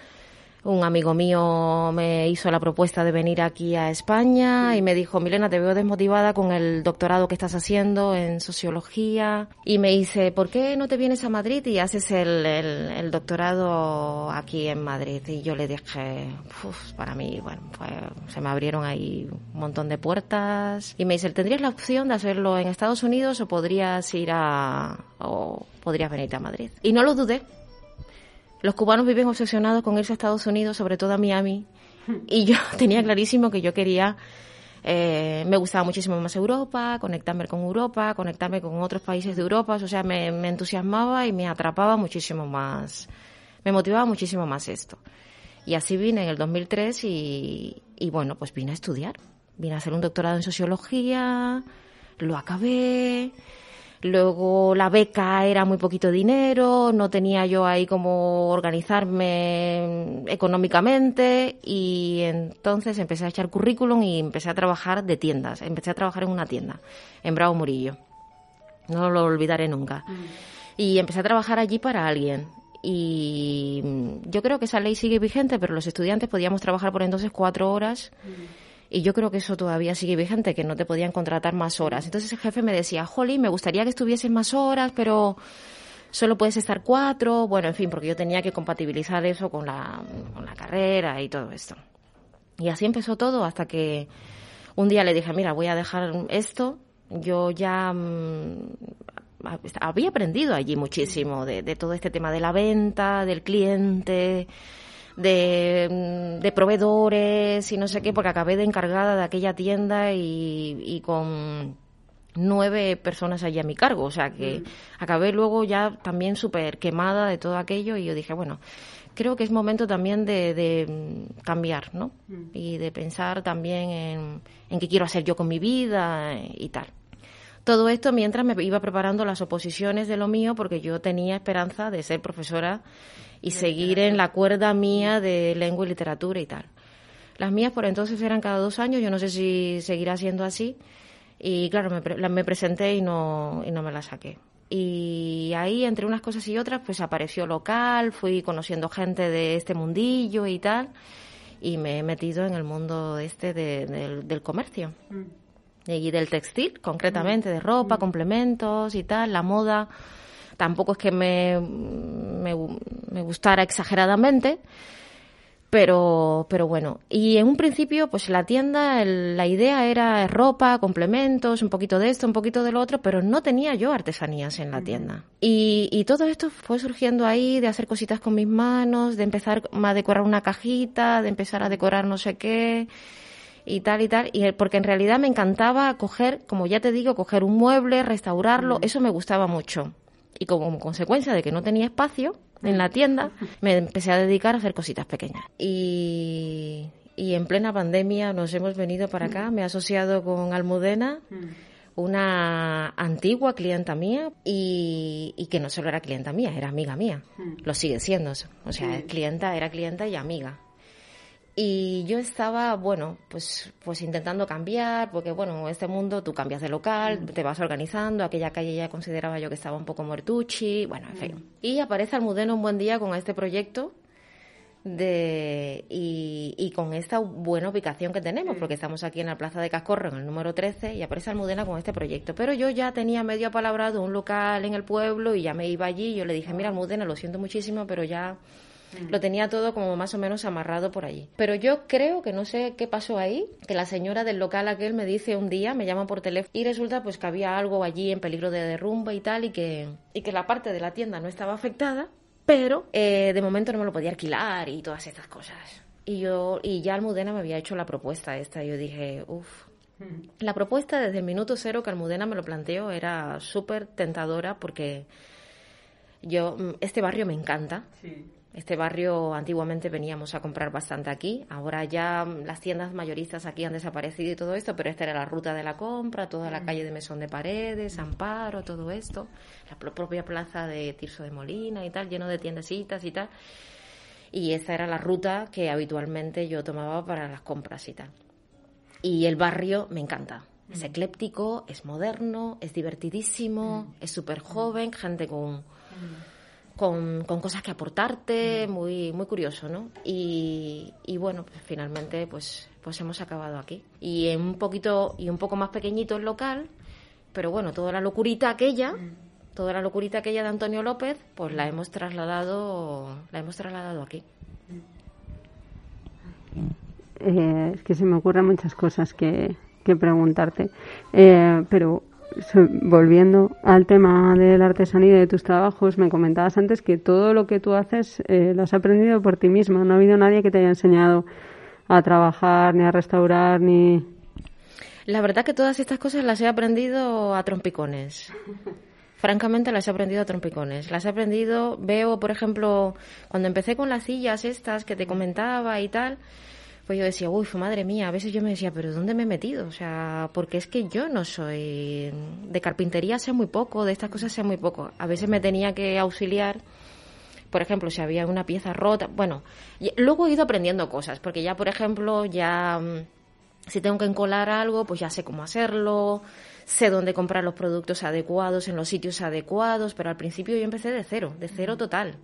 Un 0.64 0.84
amigo 0.84 1.12
mío 1.12 1.90
me 1.92 2.28
hizo 2.28 2.48
la 2.48 2.60
propuesta 2.60 3.02
de 3.02 3.10
venir 3.10 3.42
aquí 3.42 3.74
a 3.74 3.90
España 3.90 4.76
y 4.76 4.82
me 4.82 4.94
dijo, 4.94 5.18
Milena, 5.18 5.50
te 5.50 5.58
veo 5.58 5.74
desmotivada 5.74 6.34
con 6.34 6.52
el 6.52 6.84
doctorado 6.84 7.26
que 7.26 7.34
estás 7.34 7.56
haciendo 7.56 8.14
en 8.14 8.40
sociología. 8.40 9.48
Y 9.64 9.78
me 9.78 9.90
dice, 9.90 10.30
¿por 10.30 10.50
qué 10.50 10.76
no 10.76 10.86
te 10.86 10.96
vienes 10.96 11.24
a 11.24 11.28
Madrid 11.30 11.66
y 11.66 11.80
haces 11.80 12.12
el, 12.12 13.10
doctorado 13.10 14.30
aquí 14.30 14.68
en 14.68 14.84
Madrid? 14.84 15.20
Y 15.26 15.42
yo 15.42 15.56
le 15.56 15.66
dije, 15.66 16.28
"Uf, 16.62 16.92
para 16.92 17.16
mí, 17.16 17.40
bueno, 17.42 17.62
fue- 17.72 17.88
se 18.32 18.40
me 18.40 18.48
abrieron 18.48 18.84
ahí 18.84 19.28
un 19.52 19.58
montón 19.60 19.88
de 19.88 19.98
puertas. 19.98 20.94
Y 20.96 21.04
me 21.06 21.14
dice, 21.14 21.30
¿tendrías 21.30 21.60
la 21.60 21.70
opción 21.70 22.06
de 22.06 22.14
hacerlo 22.14 22.56
en 22.56 22.68
Estados 22.68 23.02
Unidos 23.02 23.40
o 23.40 23.48
podrías 23.48 24.14
ir 24.14 24.30
a... 24.32 24.96
o 25.18 25.66
podrías 25.82 26.08
venirte 26.08 26.36
a 26.36 26.40
Madrid? 26.40 26.70
Y 26.84 26.92
no 26.92 27.02
lo 27.02 27.16
dudé. 27.16 27.42
Los 28.62 28.74
cubanos 28.74 29.06
viven 29.06 29.26
obsesionados 29.26 29.82
con 29.82 29.98
irse 29.98 30.12
a 30.12 30.14
Estados 30.14 30.46
Unidos, 30.46 30.76
sobre 30.76 30.96
todo 30.96 31.12
a 31.12 31.18
Miami. 31.18 31.66
Y 32.28 32.44
yo 32.44 32.56
tenía 32.78 33.02
clarísimo 33.02 33.50
que 33.50 33.60
yo 33.60 33.74
quería, 33.74 34.16
eh, 34.84 35.44
me 35.46 35.56
gustaba 35.56 35.84
muchísimo 35.84 36.20
más 36.20 36.34
Europa, 36.36 36.98
conectarme 37.00 37.46
con 37.46 37.60
Europa, 37.60 38.14
conectarme 38.14 38.60
con 38.60 38.80
otros 38.80 39.02
países 39.02 39.36
de 39.36 39.42
Europa. 39.42 39.74
O 39.74 39.88
sea, 39.88 40.02
me, 40.02 40.30
me 40.30 40.48
entusiasmaba 40.48 41.26
y 41.26 41.32
me 41.32 41.48
atrapaba 41.48 41.96
muchísimo 41.96 42.46
más, 42.46 43.08
me 43.64 43.72
motivaba 43.72 44.04
muchísimo 44.06 44.46
más 44.46 44.68
esto. 44.68 44.98
Y 45.66 45.74
así 45.74 45.96
vine 45.96 46.24
en 46.24 46.28
el 46.28 46.36
2003 46.36 47.04
y, 47.04 47.82
y 47.96 48.10
bueno, 48.10 48.36
pues 48.36 48.52
vine 48.54 48.72
a 48.72 48.74
estudiar. 48.74 49.14
Vine 49.58 49.74
a 49.74 49.78
hacer 49.78 49.92
un 49.92 50.00
doctorado 50.00 50.36
en 50.36 50.42
sociología, 50.42 51.62
lo 52.18 52.36
acabé. 52.36 53.32
Luego 54.02 54.74
la 54.74 54.88
beca 54.88 55.46
era 55.46 55.64
muy 55.64 55.78
poquito 55.78 56.10
dinero, 56.10 56.90
no 56.92 57.08
tenía 57.08 57.46
yo 57.46 57.64
ahí 57.64 57.86
como 57.86 58.48
organizarme 58.50 60.24
económicamente 60.26 61.60
y 61.62 62.22
entonces 62.22 62.98
empecé 62.98 63.26
a 63.26 63.28
echar 63.28 63.48
currículum 63.48 64.02
y 64.02 64.18
empecé 64.18 64.50
a 64.50 64.54
trabajar 64.54 65.04
de 65.04 65.16
tiendas. 65.16 65.62
Empecé 65.62 65.90
a 65.90 65.94
trabajar 65.94 66.24
en 66.24 66.30
una 66.30 66.46
tienda, 66.46 66.80
en 67.22 67.36
Bravo 67.36 67.54
Murillo. 67.54 67.96
No 68.88 69.08
lo 69.08 69.22
olvidaré 69.22 69.68
nunca. 69.68 70.04
Y 70.76 70.98
empecé 70.98 71.20
a 71.20 71.24
trabajar 71.24 71.60
allí 71.60 71.78
para 71.78 72.04
alguien. 72.04 72.48
Y 72.82 73.82
mm, 73.84 74.30
yo 74.30 74.42
creo 74.42 74.58
que 74.58 74.64
esa 74.64 74.80
ley 74.80 74.96
sigue 74.96 75.20
vigente, 75.20 75.60
pero 75.60 75.74
los 75.74 75.86
estudiantes 75.86 76.28
podíamos 76.28 76.60
trabajar 76.60 76.90
por 76.90 77.02
entonces 77.02 77.30
cuatro 77.30 77.72
horas. 77.72 78.10
Y 78.94 79.00
yo 79.00 79.14
creo 79.14 79.30
que 79.30 79.38
eso 79.38 79.56
todavía 79.56 79.94
sigue 79.94 80.16
vigente, 80.16 80.54
que 80.54 80.64
no 80.64 80.76
te 80.76 80.84
podían 80.84 81.12
contratar 81.12 81.54
más 81.54 81.80
horas. 81.80 82.04
Entonces 82.04 82.30
el 82.32 82.38
jefe 82.38 82.60
me 82.60 82.74
decía, 82.74 83.06
Jolly, 83.06 83.38
me 83.38 83.48
gustaría 83.48 83.84
que 83.84 83.88
estuvieses 83.88 84.30
más 84.30 84.52
horas, 84.52 84.92
pero 84.94 85.38
solo 86.10 86.36
puedes 86.36 86.58
estar 86.58 86.82
cuatro. 86.82 87.48
Bueno, 87.48 87.68
en 87.68 87.74
fin, 87.74 87.88
porque 87.88 88.08
yo 88.08 88.16
tenía 88.16 88.42
que 88.42 88.52
compatibilizar 88.52 89.24
eso 89.24 89.48
con 89.48 89.64
la, 89.64 90.02
con 90.34 90.44
la 90.44 90.54
carrera 90.54 91.22
y 91.22 91.30
todo 91.30 91.50
esto. 91.52 91.74
Y 92.58 92.68
así 92.68 92.84
empezó 92.84 93.16
todo 93.16 93.44
hasta 93.46 93.66
que 93.66 94.08
un 94.76 94.88
día 94.88 95.04
le 95.04 95.14
dije, 95.14 95.32
mira, 95.32 95.54
voy 95.54 95.68
a 95.68 95.74
dejar 95.74 96.12
esto. 96.28 96.78
Yo 97.08 97.50
ya 97.50 97.94
mm, 97.94 98.76
había 99.80 100.10
aprendido 100.10 100.54
allí 100.54 100.76
muchísimo 100.76 101.46
de, 101.46 101.62
de 101.62 101.76
todo 101.76 101.94
este 101.94 102.10
tema 102.10 102.30
de 102.30 102.40
la 102.40 102.52
venta, 102.52 103.24
del 103.24 103.42
cliente, 103.42 104.48
de, 105.16 105.88
mm, 105.90 106.40
de 106.40 106.52
proveedores 106.52 107.70
y 107.72 107.76
no 107.76 107.88
sé 107.88 108.02
qué, 108.02 108.12
porque 108.12 108.28
acabé 108.28 108.56
de 108.56 108.64
encargada 108.64 109.16
de 109.16 109.22
aquella 109.22 109.54
tienda 109.54 110.12
y, 110.12 110.82
y 110.84 111.00
con 111.00 111.76
nueve 112.34 112.96
personas 112.96 113.42
allí 113.42 113.58
a 113.58 113.64
mi 113.64 113.74
cargo. 113.74 114.04
O 114.04 114.10
sea 114.10 114.30
que 114.30 114.62
acabé 114.98 115.32
luego 115.32 115.64
ya 115.64 115.98
también 116.02 116.36
súper 116.36 116.78
quemada 116.78 117.28
de 117.28 117.38
todo 117.38 117.56
aquello 117.56 117.96
y 117.96 118.04
yo 118.04 118.14
dije, 118.14 118.32
bueno, 118.32 118.60
creo 119.14 119.36
que 119.36 119.44
es 119.44 119.50
momento 119.50 119.86
también 119.86 120.24
de, 120.24 120.54
de 120.54 120.86
mm, 120.88 121.42
cambiar, 121.42 121.94
¿no? 121.94 122.12
Y 122.52 122.78
de 122.78 122.92
pensar 122.92 123.42
también 123.42 123.90
en, 123.90 124.40
en 124.70 124.80
qué 124.80 124.88
quiero 124.88 125.04
hacer 125.04 125.24
yo 125.24 125.36
con 125.36 125.48
mi 125.48 125.58
vida 125.58 126.34
y 126.54 126.68
tal. 126.70 126.86
Todo 127.64 127.88
esto 127.88 128.12
mientras 128.12 128.44
me 128.44 128.60
iba 128.64 128.80
preparando 128.80 129.24
las 129.24 129.40
oposiciones 129.40 130.08
de 130.08 130.16
lo 130.16 130.26
mío 130.26 130.56
porque 130.56 130.80
yo 130.80 131.00
tenía 131.00 131.36
esperanza 131.36 131.92
de 131.92 132.02
ser 132.02 132.20
profesora 132.20 132.82
y 133.42 133.50
seguir 133.50 133.98
en 133.98 134.16
la 134.16 134.28
cuerda 134.32 134.72
mía 134.72 135.20
de 135.20 135.54
lengua 135.56 135.84
y 135.84 135.88
literatura 135.90 136.40
y 136.40 136.46
tal. 136.46 136.64
Las 137.36 137.50
mías 137.52 137.72
por 137.72 137.84
entonces 137.84 138.22
eran 138.22 138.40
cada 138.40 138.58
dos 138.58 138.78
años, 138.78 139.02
yo 139.02 139.10
no 139.10 139.18
sé 139.18 139.28
si 139.28 139.80
seguirá 139.82 140.16
siendo 140.16 140.44
así. 140.44 140.76
Y 141.38 141.68
claro, 141.70 141.90
me, 141.90 142.00
pre- 142.00 142.28
me 142.28 142.44
presenté 142.44 142.94
y 142.94 143.02
no, 143.02 143.62
y 143.66 143.72
no 143.72 143.82
me 143.82 143.90
la 143.90 144.00
saqué. 144.00 144.38
Y 144.70 145.52
ahí, 145.56 145.84
entre 145.84 146.06
unas 146.06 146.20
cosas 146.20 146.46
y 146.48 146.56
otras, 146.56 146.80
pues 146.86 147.00
apareció 147.00 147.46
local, 147.46 148.12
fui 148.12 148.42
conociendo 148.42 148.88
gente 148.88 149.28
de 149.28 149.56
este 149.56 149.74
mundillo 149.74 150.46
y 150.46 150.58
tal, 150.60 150.90
y 151.60 151.76
me 151.78 151.98
he 151.98 152.02
metido 152.02 152.46
en 152.46 152.54
el 152.54 152.62
mundo 152.64 153.18
este 153.18 153.52
de- 153.52 153.86
del, 153.86 154.28
del 154.28 154.40
comercio. 154.42 154.92
Y 155.86 156.10
del 156.12 156.28
textil, 156.30 156.80
concretamente, 156.80 157.48
de 157.48 157.58
ropa, 157.58 157.98
complementos 157.98 158.94
y 158.94 159.02
tal, 159.02 159.32
la 159.32 159.42
moda. 159.42 159.88
Tampoco 160.56 160.92
es 160.92 160.98
que 160.98 161.10
me, 161.12 161.58
me, 161.60 162.54
me 163.10 163.22
gustara 163.22 163.62
exageradamente, 163.62 164.58
pero, 165.70 166.46
pero 166.50 166.66
bueno. 166.66 167.00
Y 167.08 167.38
en 167.38 167.46
un 167.48 167.56
principio, 167.56 168.08
pues 168.08 168.28
la 168.28 168.44
tienda, 168.44 169.00
el- 169.00 169.38
la 169.38 169.46
idea 169.46 169.86
era 169.86 170.26
ropa, 170.26 170.78
complementos, 170.78 171.62
un 171.62 171.70
poquito 171.70 171.98
de 171.98 172.10
esto, 172.10 172.26
un 172.26 172.34
poquito 172.34 172.62
de 172.62 172.72
lo 172.72 172.80
otro, 172.80 172.98
pero 173.00 173.22
no 173.22 173.42
tenía 173.42 173.74
yo 173.74 173.90
artesanías 173.92 174.58
en 174.58 174.70
la 174.70 174.82
tienda. 174.82 175.24
Y, 175.40 175.88
y 175.90 176.04
todo 176.04 176.24
esto 176.24 176.50
fue 176.50 176.78
surgiendo 176.78 177.24
ahí, 177.26 177.58
de 177.60 177.68
hacer 177.68 177.86
cositas 177.86 178.20
con 178.20 178.34
mis 178.34 178.46
manos, 178.46 179.16
de 179.16 179.22
empezar 179.22 179.62
a 179.72 179.94
decorar 179.94 180.24
una 180.24 180.42
cajita, 180.42 181.22
de 181.22 181.28
empezar 181.30 181.62
a 181.62 181.70
decorar 181.70 182.04
no 182.06 182.18
sé 182.18 182.34
qué 182.36 182.86
y 183.64 183.80
tal 183.80 184.02
y 184.02 184.08
tal, 184.08 184.28
y 184.32 184.50
porque 184.52 184.76
en 184.76 184.84
realidad 184.84 185.18
me 185.20 185.28
encantaba 185.28 185.96
coger, 185.96 186.40
como 186.46 186.66
ya 186.66 186.80
te 186.80 186.90
digo, 186.92 187.14
coger 187.14 187.44
un 187.44 187.56
mueble, 187.56 188.02
restaurarlo, 188.02 188.78
eso 188.82 189.00
me 189.00 189.08
gustaba 189.08 189.46
mucho. 189.46 189.92
Y 190.38 190.46
como 190.46 190.78
consecuencia 190.78 191.32
de 191.32 191.42
que 191.42 191.52
no 191.52 191.62
tenía 191.62 191.84
espacio 191.84 192.34
en 192.62 192.78
la 192.78 192.88
tienda, 192.88 193.30
me 193.60 193.76
empecé 193.76 194.12
a 194.12 194.18
dedicar 194.18 194.54
a 194.54 194.58
hacer 194.58 194.74
cositas 194.74 195.06
pequeñas. 195.06 195.44
Y, 195.58 196.86
y 197.16 197.34
en 197.34 197.46
plena 197.46 197.72
pandemia 197.72 198.32
nos 198.32 198.54
hemos 198.54 198.76
venido 198.76 199.08
para 199.08 199.26
acá, 199.26 199.50
me 199.50 199.62
he 199.62 199.64
asociado 199.64 200.22
con 200.24 200.52
Almudena, 200.52 201.20
una 201.94 202.88
antigua 202.96 203.54
clienta 203.54 203.94
mía 203.94 204.32
y, 204.44 205.34
y 205.36 205.46
que 205.46 205.60
no 205.60 205.68
solo 205.68 205.88
era 205.88 206.00
clienta 206.00 206.32
mía, 206.32 206.52
era 206.56 206.68
amiga 206.68 206.96
mía. 206.96 207.22
Lo 207.64 207.74
sigue 207.74 208.00
siendo. 208.00 208.32
O 208.64 208.72
sea, 208.72 208.96
es 208.96 209.04
clienta, 209.04 209.56
era 209.56 209.70
clienta 209.70 210.06
y 210.06 210.16
amiga. 210.16 210.58
Y 211.54 212.04
yo 212.04 212.18
estaba, 212.18 212.74
bueno, 212.76 213.18
pues, 213.28 213.70
pues 213.84 214.00
intentando 214.00 214.46
cambiar, 214.46 215.10
porque 215.10 215.32
bueno, 215.32 215.60
en 215.60 215.68
este 215.68 215.86
mundo 215.86 216.22
tú 216.22 216.32
cambias 216.32 216.62
de 216.62 216.70
local, 216.70 217.26
te 217.26 217.42
vas 217.42 217.60
organizando, 217.60 218.24
aquella 218.24 218.50
calle 218.50 218.74
ya 218.74 218.88
consideraba 218.88 219.38
yo 219.38 219.50
que 219.50 219.56
estaba 219.56 219.76
un 219.76 219.84
poco 219.84 220.02
muertuchi, 220.02 220.86
bueno, 220.86 221.08
en 221.10 221.16
fin. 221.16 221.50
Y 221.60 221.80
aparece 221.80 222.16
Almudena 222.16 222.54
un 222.54 222.62
buen 222.62 222.78
día 222.78 222.98
con 222.98 223.14
este 223.14 223.34
proyecto 223.34 223.92
de 224.84 225.84
y, 225.90 226.54
y 226.56 226.70
con 226.70 226.94
esta 226.94 227.18
buena 227.18 227.68
ubicación 227.68 228.14
que 228.14 228.22
tenemos, 228.22 228.56
porque 228.56 228.74
estamos 228.74 229.04
aquí 229.04 229.20
en 229.20 229.26
la 229.26 229.36
Plaza 229.36 229.60
de 229.60 229.68
Cascorro, 229.68 230.08
en 230.08 230.16
el 230.16 230.26
número 230.26 230.54
13, 230.54 230.94
y 230.94 231.02
aparece 231.02 231.28
Almudena 231.28 231.66
con 231.66 231.76
este 231.76 231.92
proyecto. 231.92 232.34
Pero 232.34 232.54
yo 232.54 232.70
ya 232.70 232.92
tenía 232.92 233.22
medio 233.24 233.48
apalabrado 233.48 234.02
un 234.02 234.14
local 234.14 234.64
en 234.64 234.72
el 234.72 234.84
pueblo 234.84 235.34
y 235.34 235.42
ya 235.42 235.52
me 235.52 235.68
iba 235.68 235.84
allí, 235.84 236.12
y 236.12 236.14
yo 236.14 236.24
le 236.24 236.32
dije, 236.32 236.54
mira 236.54 236.70
Almudena, 236.70 237.04
lo 237.04 237.14
siento 237.14 237.38
muchísimo, 237.38 237.86
pero 237.86 238.04
ya 238.04 238.38
lo 239.08 239.20
tenía 239.20 239.48
todo 239.48 239.74
como 239.74 239.96
más 239.96 240.14
o 240.14 240.18
menos 240.18 240.44
amarrado 240.44 240.90
por 240.90 241.04
allí. 241.04 241.28
Pero 241.36 241.54
yo 241.54 241.86
creo 241.86 242.22
que 242.22 242.32
no 242.32 242.44
sé 242.44 242.74
qué 242.76 242.86
pasó 242.86 243.18
ahí, 243.18 243.46
que 243.66 243.74
la 243.74 243.86
señora 243.86 244.24
del 244.24 244.38
local 244.38 244.68
aquel 244.68 244.94
me 244.94 245.04
dice 245.04 245.36
un 245.36 245.48
día, 245.48 245.74
me 245.74 245.86
llama 245.86 246.06
por 246.06 246.20
teléfono 246.20 246.50
y 246.52 246.64
resulta 246.64 247.02
pues 247.02 247.18
que 247.18 247.26
había 247.26 247.58
algo 247.58 247.84
allí 247.84 248.12
en 248.12 248.20
peligro 248.20 248.50
de 248.50 248.60
derrumbe 248.60 249.14
y 249.14 249.20
tal 249.20 249.44
y 249.44 249.50
que, 249.50 249.88
y 250.12 250.22
que 250.22 250.32
la 250.32 250.46
parte 250.46 250.72
de 250.72 250.80
la 250.80 250.92
tienda 250.92 251.20
no 251.20 251.28
estaba 251.28 251.54
afectada, 251.54 252.08
pero 252.46 252.86
eh, 252.92 253.32
de 253.34 253.42
momento 253.42 253.72
no 253.72 253.78
me 253.78 253.84
lo 253.84 253.92
podía 253.92 254.10
alquilar 254.10 254.68
y 254.68 254.82
todas 254.82 255.06
estas 255.06 255.28
cosas. 255.28 255.82
Y 256.04 256.18
yo, 256.18 256.58
y 256.62 256.82
ya 256.82 256.94
Almudena 256.94 257.32
me 257.32 257.40
había 257.40 257.58
hecho 257.58 257.76
la 257.76 257.86
propuesta 257.86 258.36
esta 258.36 258.64
y 258.64 258.68
yo 258.68 258.76
dije, 258.76 259.24
uff, 259.28 259.66
la 260.40 260.52
propuesta 260.52 261.00
desde 261.00 261.18
el 261.18 261.24
minuto 261.24 261.56
cero 261.56 261.82
que 261.82 261.90
Almudena 261.90 262.26
me 262.26 262.34
lo 262.34 262.42
planteó 262.42 262.90
era 262.90 263.38
súper 263.38 263.86
tentadora 263.86 264.58
porque 264.58 265.06
yo, 266.22 266.56
mm, 266.58 266.74
este 266.80 267.00
barrio 267.00 267.26
me 267.26 267.34
encanta. 267.34 267.84
Este 268.54 268.76
barrio 268.76 269.32
antiguamente 269.32 269.88
veníamos 269.88 270.34
a 270.34 270.40
comprar 270.40 270.70
bastante 270.70 271.08
aquí, 271.08 271.46
ahora 271.48 271.84
ya 271.84 272.24
mm, 272.26 272.44
las 272.44 272.60
tiendas 272.60 272.92
mayoristas 272.92 273.46
aquí 273.46 273.64
han 273.64 273.72
desaparecido 273.72 274.32
y 274.32 274.36
todo 274.36 274.54
esto, 274.54 274.76
pero 274.76 274.90
esta 274.90 275.04
era 275.04 275.14
la 275.14 275.24
ruta 275.24 275.54
de 275.54 275.62
la 275.62 275.76
compra, 275.78 276.28
toda 276.28 276.50
la 276.50 276.62
calle 276.64 276.84
de 276.84 276.90
Mesón 276.92 277.18
de 277.18 277.28
Paredes, 277.28 277.98
Amparo, 277.98 278.62
todo 278.62 278.90
esto, 278.90 279.26
la 279.70 279.78
pro- 279.78 279.94
propia 279.94 280.24
plaza 280.24 280.66
de 280.66 280.92
Tirso 280.92 281.22
de 281.22 281.30
Molina 281.30 281.84
y 281.86 281.90
tal, 281.90 282.10
lleno 282.10 282.28
de 282.28 282.38
tiendecitas 282.38 283.02
y 283.04 283.10
tal. 283.12 283.30
Y 284.30 284.52
esta 284.52 284.74
era 284.74 284.86
la 284.86 284.98
ruta 284.98 285.48
que 285.50 285.70
habitualmente 285.70 286.46
yo 286.48 286.62
tomaba 286.62 287.04
para 287.06 287.28
las 287.28 287.40
compras 287.40 287.88
y 287.88 287.94
tal. 287.94 288.10
Y 289.02 289.26
el 289.26 289.36
barrio 289.36 289.88
me 289.90 290.00
encanta. 290.00 290.44
Es 290.70 290.82
ecléptico, 290.82 291.64
es 291.68 291.84
moderno, 291.84 292.56
es 292.60 292.72
divertidísimo, 292.72 293.94
es 294.00 294.10
súper 294.10 294.38
joven, 294.40 294.92
gente 294.92 295.26
con, 295.26 295.62
con, 296.76 297.24
con 297.24 297.40
cosas 297.40 297.62
que 297.62 297.70
aportarte, 297.70 298.66
muy, 298.68 299.12
muy 299.12 299.26
curioso, 299.26 299.68
¿no? 299.68 299.88
Y, 300.04 300.92
y 301.06 301.16
bueno, 301.16 301.44
pues 301.44 301.60
finalmente 301.62 302.26
pues, 302.26 302.68
pues 302.82 303.00
hemos 303.00 303.20
acabado 303.20 303.58
aquí. 303.58 303.82
Y 304.00 304.28
en 304.28 304.40
un 304.40 304.54
poquito, 304.54 305.14
y 305.18 305.28
un 305.28 305.38
poco 305.38 305.56
más 305.56 305.70
pequeñito 305.70 306.16
el 306.16 306.24
local, 306.24 306.66
pero 307.32 307.50
bueno, 307.50 307.72
toda 307.72 307.92
la 307.92 308.00
locurita 308.00 308.50
aquella, 308.50 308.94
toda 309.54 309.72
la 309.72 309.80
locurita 309.80 310.18
aquella 310.18 310.42
de 310.42 310.48
Antonio 310.48 310.82
López, 310.82 311.18
pues 311.34 311.54
la 311.54 311.66
hemos 311.66 311.90
trasladado, 311.90 313.16
la 313.30 313.38
hemos 313.38 313.56
trasladado 313.56 314.02
aquí. 314.02 314.22
Eh, 317.20 317.72
es 317.74 317.82
que 317.82 317.94
se 317.94 318.04
me 318.04 318.16
ocurren 318.16 318.46
muchas 318.46 318.74
cosas 318.74 319.14
que, 319.14 319.56
que 319.84 319.96
preguntarte. 319.96 320.70
Eh, 321.12 321.64
pero 321.68 322.02
volviendo 322.82 323.56
al 323.62 323.86
tema 323.86 324.34
de 324.34 324.58
la 324.58 324.66
artesanía 324.66 325.16
y 325.16 325.20
de 325.20 325.26
tus 325.26 325.42
trabajos, 325.42 325.98
me 325.98 326.08
comentabas 326.08 326.58
antes 326.58 326.82
que 326.82 326.98
todo 326.98 327.34
lo 327.34 327.46
que 327.46 327.60
tú 327.60 327.74
haces 327.74 328.22
eh, 328.28 328.52
lo 328.54 328.62
has 328.62 328.74
aprendido 328.74 329.20
por 329.22 329.36
ti 329.36 329.48
misma. 329.48 329.84
No 329.84 329.94
ha 329.94 329.96
habido 329.96 330.16
nadie 330.16 330.42
que 330.42 330.50
te 330.50 330.58
haya 330.58 330.68
enseñado 330.68 331.24
a 331.88 332.02
trabajar, 332.02 332.74
ni 332.74 332.84
a 332.84 332.90
restaurar, 332.90 333.60
ni... 333.60 334.06
La 335.04 335.20
verdad 335.20 335.44
que 335.44 335.54
todas 335.54 335.80
estas 335.80 335.98
cosas 335.98 336.24
las 336.24 336.40
he 336.40 336.46
aprendido 336.46 337.34
a 337.34 337.42
trompicones. 337.42 338.32
Francamente 339.16 339.72
las 339.72 339.86
he 339.86 339.90
aprendido 339.90 340.22
a 340.22 340.24
trompicones. 340.24 340.90
Las 340.90 341.04
he 341.04 341.08
aprendido, 341.08 341.76
veo, 341.78 342.18
por 342.18 342.30
ejemplo, 342.30 342.94
cuando 343.28 343.48
empecé 343.48 343.76
con 343.76 343.88
las 343.88 344.04
sillas 344.04 344.44
estas 344.44 344.84
que 344.84 344.96
te 344.96 345.06
comentaba 345.06 345.80
y 345.80 345.88
tal, 345.88 346.18
pues 346.86 346.98
yo 346.98 347.04
decía, 347.04 347.30
uy, 347.30 347.46
madre 347.54 347.84
mía, 347.84 348.08
a 348.08 348.10
veces 348.10 348.32
yo 348.32 348.42
me 348.42 348.50
decía, 348.50 348.72
pero 348.72 348.92
¿dónde 348.92 349.14
me 349.14 349.22
he 349.22 349.26
metido? 349.26 349.66
O 349.66 349.72
sea, 349.72 350.30
porque 350.32 350.58
es 350.58 350.66
que 350.66 350.88
yo 350.88 351.08
no 351.08 351.24
soy 351.24 352.12
de 352.48 352.60
carpintería, 352.60 353.18
sé 353.18 353.32
muy 353.32 353.46
poco, 353.46 353.84
de 353.84 353.92
estas 353.92 354.10
cosas 354.10 354.32
sé 354.32 354.42
muy 354.42 354.56
poco. 354.56 354.90
A 354.98 355.06
veces 355.06 355.28
me 355.28 355.40
tenía 355.40 355.74
que 355.74 355.98
auxiliar 355.98 356.60
por 357.52 357.60
ejemplo, 357.60 357.90
si 357.90 358.00
había 358.00 358.26
una 358.26 358.46
pieza 358.46 358.72
rota, 358.72 359.08
bueno, 359.14 359.42
luego 359.96 360.26
he 360.26 360.32
ido 360.32 360.42
aprendiendo 360.42 360.88
cosas, 360.88 361.20
porque 361.20 361.42
ya, 361.42 361.54
por 361.54 361.68
ejemplo, 361.68 362.24
ya 362.24 362.80
mm, 362.80 363.04
si 363.68 363.82
tengo 363.82 363.98
que 363.98 364.06
encolar 364.06 364.48
algo, 364.48 364.86
pues 364.86 365.00
ya 365.00 365.10
sé 365.10 365.22
cómo 365.22 365.42
hacerlo, 365.42 366.22
sé 366.64 366.88
dónde 366.88 367.12
comprar 367.12 367.44
los 367.44 367.54
productos 367.54 368.02
adecuados 368.04 368.68
en 368.68 368.76
los 368.76 368.88
sitios 368.88 369.20
adecuados, 369.20 369.92
pero 369.92 370.08
al 370.08 370.16
principio 370.16 370.56
yo 370.56 370.64
empecé 370.64 370.90
de 370.90 371.04
cero, 371.04 371.34
de 371.38 371.48
cero 371.48 371.76
total. 371.76 372.16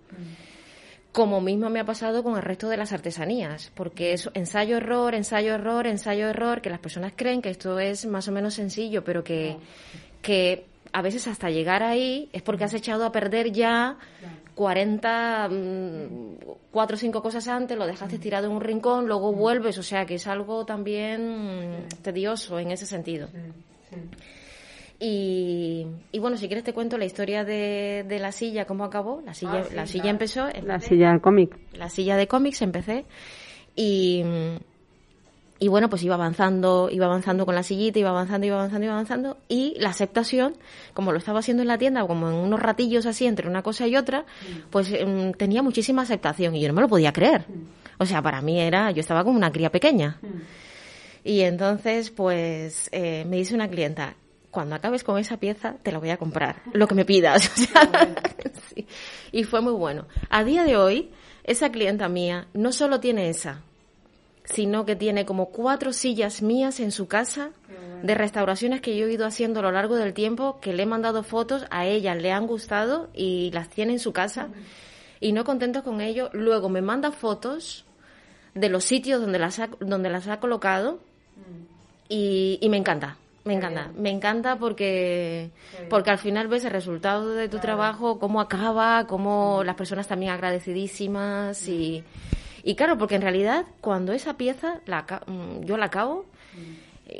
Como 1.11 1.41
mismo 1.41 1.69
me 1.69 1.79
ha 1.79 1.85
pasado 1.85 2.23
con 2.23 2.35
el 2.35 2.43
resto 2.43 2.69
de 2.69 2.77
las 2.77 2.91
artesanías, 2.93 3.71
porque 3.75 4.13
es 4.13 4.29
ensayo-error, 4.33 5.15
ensayo-error, 5.15 5.87
ensayo-error, 5.87 6.61
que 6.61 6.69
las 6.69 6.79
personas 6.79 7.13
creen 7.15 7.41
que 7.41 7.49
esto 7.49 7.79
es 7.79 8.05
más 8.05 8.27
o 8.27 8.31
menos 8.31 8.53
sencillo, 8.53 9.03
pero 9.03 9.23
que, 9.23 9.57
que 10.21 10.65
a 10.93 11.01
veces 11.01 11.27
hasta 11.27 11.49
llegar 11.49 11.83
ahí 11.83 12.29
es 12.31 12.41
porque 12.41 12.63
has 12.63 12.73
echado 12.73 13.05
a 13.05 13.11
perder 13.11 13.51
ya 13.51 13.97
40, 14.55 15.49
mm, 15.49 16.35
cuatro 16.71 16.95
o 16.95 16.99
cinco 16.99 17.21
cosas 17.21 17.47
antes, 17.47 17.77
lo 17.77 17.87
dejaste 17.87 18.19
tirado 18.19 18.47
en 18.47 18.53
un 18.53 18.61
rincón, 18.61 19.07
luego 19.07 19.33
vuelves, 19.33 19.77
o 19.77 19.83
sea 19.83 20.05
que 20.05 20.15
es 20.15 20.27
algo 20.27 20.65
también 20.65 21.77
mm, 21.79 21.87
tedioso 22.01 22.59
en 22.59 22.71
ese 22.71 22.85
sentido. 22.85 23.29
Y, 24.99 25.85
y 26.11 26.19
bueno, 26.19 26.35
si 26.37 26.47
quieres 26.47 26.63
te 26.65 26.73
cuento 26.73 26.97
la 26.97 27.05
historia 27.05 27.45
de, 27.45 28.03
de 28.07 28.19
la 28.19 28.31
silla, 28.33 28.65
cómo 28.65 28.83
acabó. 28.83 29.21
La 29.25 29.33
silla, 29.33 29.63
la 29.73 29.85
silla 29.87 30.09
empezó... 30.09 30.45
La 30.47 30.75
empecé- 30.75 30.89
silla 30.89 31.13
de 31.13 31.21
cómic. 31.21 31.55
la 31.73 31.89
silla 31.89 32.17
de 32.17 32.27
cómics 32.27 32.61
empecé 32.61 33.05
y, 33.77 34.23
y 35.59 35.67
bueno, 35.69 35.89
pues 35.89 36.03
iba 36.03 36.15
avanzando, 36.15 36.89
iba 36.91 37.05
avanzando 37.05 37.45
con 37.45 37.55
la 37.55 37.63
sillita, 37.63 37.97
iba 37.99 38.09
avanzando, 38.09 38.45
iba 38.47 38.55
avanzando, 38.57 38.83
iba 38.85 38.93
avanzando 38.93 39.37
y 39.47 39.75
la 39.79 39.89
aceptación, 39.89 40.55
como 40.93 41.13
lo 41.13 41.17
estaba 41.17 41.39
haciendo 41.39 41.61
en 41.63 41.67
la 41.69 41.77
tienda, 41.77 42.05
como 42.05 42.27
en 42.29 42.35
unos 42.35 42.59
ratillos 42.61 43.05
así 43.05 43.25
entre 43.25 43.47
una 43.47 43.61
cosa 43.63 43.87
y 43.87 43.95
otra, 43.95 44.25
pues 44.69 44.91
em, 44.91 45.31
tenía 45.33 45.61
muchísima 45.63 46.01
aceptación 46.01 46.55
y 46.55 46.61
yo 46.61 46.67
no 46.67 46.73
me 46.73 46.81
lo 46.81 46.89
podía 46.89 47.13
creer. 47.13 47.45
O 47.99 48.05
sea, 48.05 48.21
para 48.21 48.41
mí 48.41 48.59
era, 48.59 48.91
yo 48.91 48.99
estaba 48.99 49.23
como 49.23 49.37
una 49.37 49.51
cría 49.51 49.69
pequeña. 49.71 50.19
Y 51.23 51.41
entonces, 51.41 52.09
pues, 52.11 52.89
eh, 52.93 53.25
me 53.27 53.37
dice 53.37 53.53
una 53.55 53.67
clienta, 53.69 54.15
cuando 54.51 54.75
acabes 54.75 55.03
con 55.03 55.17
esa 55.17 55.37
pieza, 55.37 55.75
te 55.83 55.91
la 55.91 55.99
voy 55.99 56.09
a 56.09 56.17
comprar, 56.17 56.61
lo 56.73 56.87
que 56.87 56.95
me 56.95 57.05
pidas. 57.05 57.51
O 57.59 57.61
sea, 57.61 58.15
sí. 58.73 58.87
Y 59.31 59.43
fue 59.43 59.61
muy 59.61 59.73
bueno. 59.73 60.07
A 60.29 60.43
día 60.43 60.63
de 60.63 60.77
hoy, 60.77 61.11
esa 61.43 61.71
clienta 61.71 62.09
mía 62.09 62.47
no 62.53 62.71
solo 62.71 62.99
tiene 62.99 63.29
esa, 63.29 63.61
sino 64.43 64.85
que 64.85 64.95
tiene 64.95 65.25
como 65.25 65.49
cuatro 65.49 65.93
sillas 65.93 66.41
mías 66.41 66.79
en 66.79 66.91
su 66.91 67.07
casa 67.07 67.51
de 68.01 68.15
restauraciones 68.15 68.81
que 68.81 68.97
yo 68.97 69.07
he 69.07 69.11
ido 69.11 69.25
haciendo 69.25 69.59
a 69.59 69.63
lo 69.63 69.71
largo 69.71 69.95
del 69.95 70.13
tiempo, 70.13 70.59
que 70.61 70.73
le 70.73 70.83
he 70.83 70.85
mandado 70.85 71.23
fotos, 71.23 71.65
a 71.69 71.85
ella 71.85 72.15
le 72.15 72.31
han 72.31 72.47
gustado 72.47 73.09
y 73.13 73.51
las 73.51 73.69
tiene 73.69 73.93
en 73.93 73.99
su 73.99 74.13
casa. 74.13 74.49
Y 75.19 75.33
no 75.33 75.43
contento 75.43 75.83
con 75.83 75.99
ello, 75.99 76.29
luego 76.33 76.69
me 76.69 76.81
manda 76.81 77.11
fotos 77.11 77.85
de 78.55 78.69
los 78.69 78.85
sitios 78.85 79.21
donde 79.21 79.37
las 79.37 79.59
ha, 79.59 79.69
donde 79.79 80.09
las 80.09 80.27
ha 80.27 80.39
colocado 80.39 80.99
y, 82.07 82.57
y 82.61 82.69
me 82.69 82.77
encanta. 82.77 83.17
Me 83.45 83.53
encanta, 83.53 83.89
me 83.97 84.09
encanta 84.09 84.57
porque, 84.57 85.49
porque 85.89 86.11
al 86.11 86.17
final 86.17 86.47
ves 86.49 86.65
el 86.65 86.71
resultado 86.71 87.33
de 87.33 87.47
tu 87.49 87.59
trabajo, 87.59 88.19
cómo 88.19 88.41
acaba, 88.41 89.05
cómo 89.07 89.63
las 89.63 89.75
personas 89.75 90.07
también 90.07 90.31
agradecidísimas 90.33 91.67
y, 91.67 92.03
y 92.63 92.75
claro, 92.75 92.97
porque 92.97 93.15
en 93.15 93.21
realidad 93.21 93.65
cuando 93.81 94.11
esa 94.11 94.35
pieza 94.35 94.81
la, 94.85 95.05
mm, 95.25 95.63
yo 95.65 95.77
la 95.77 95.85
acabo, 95.85 96.25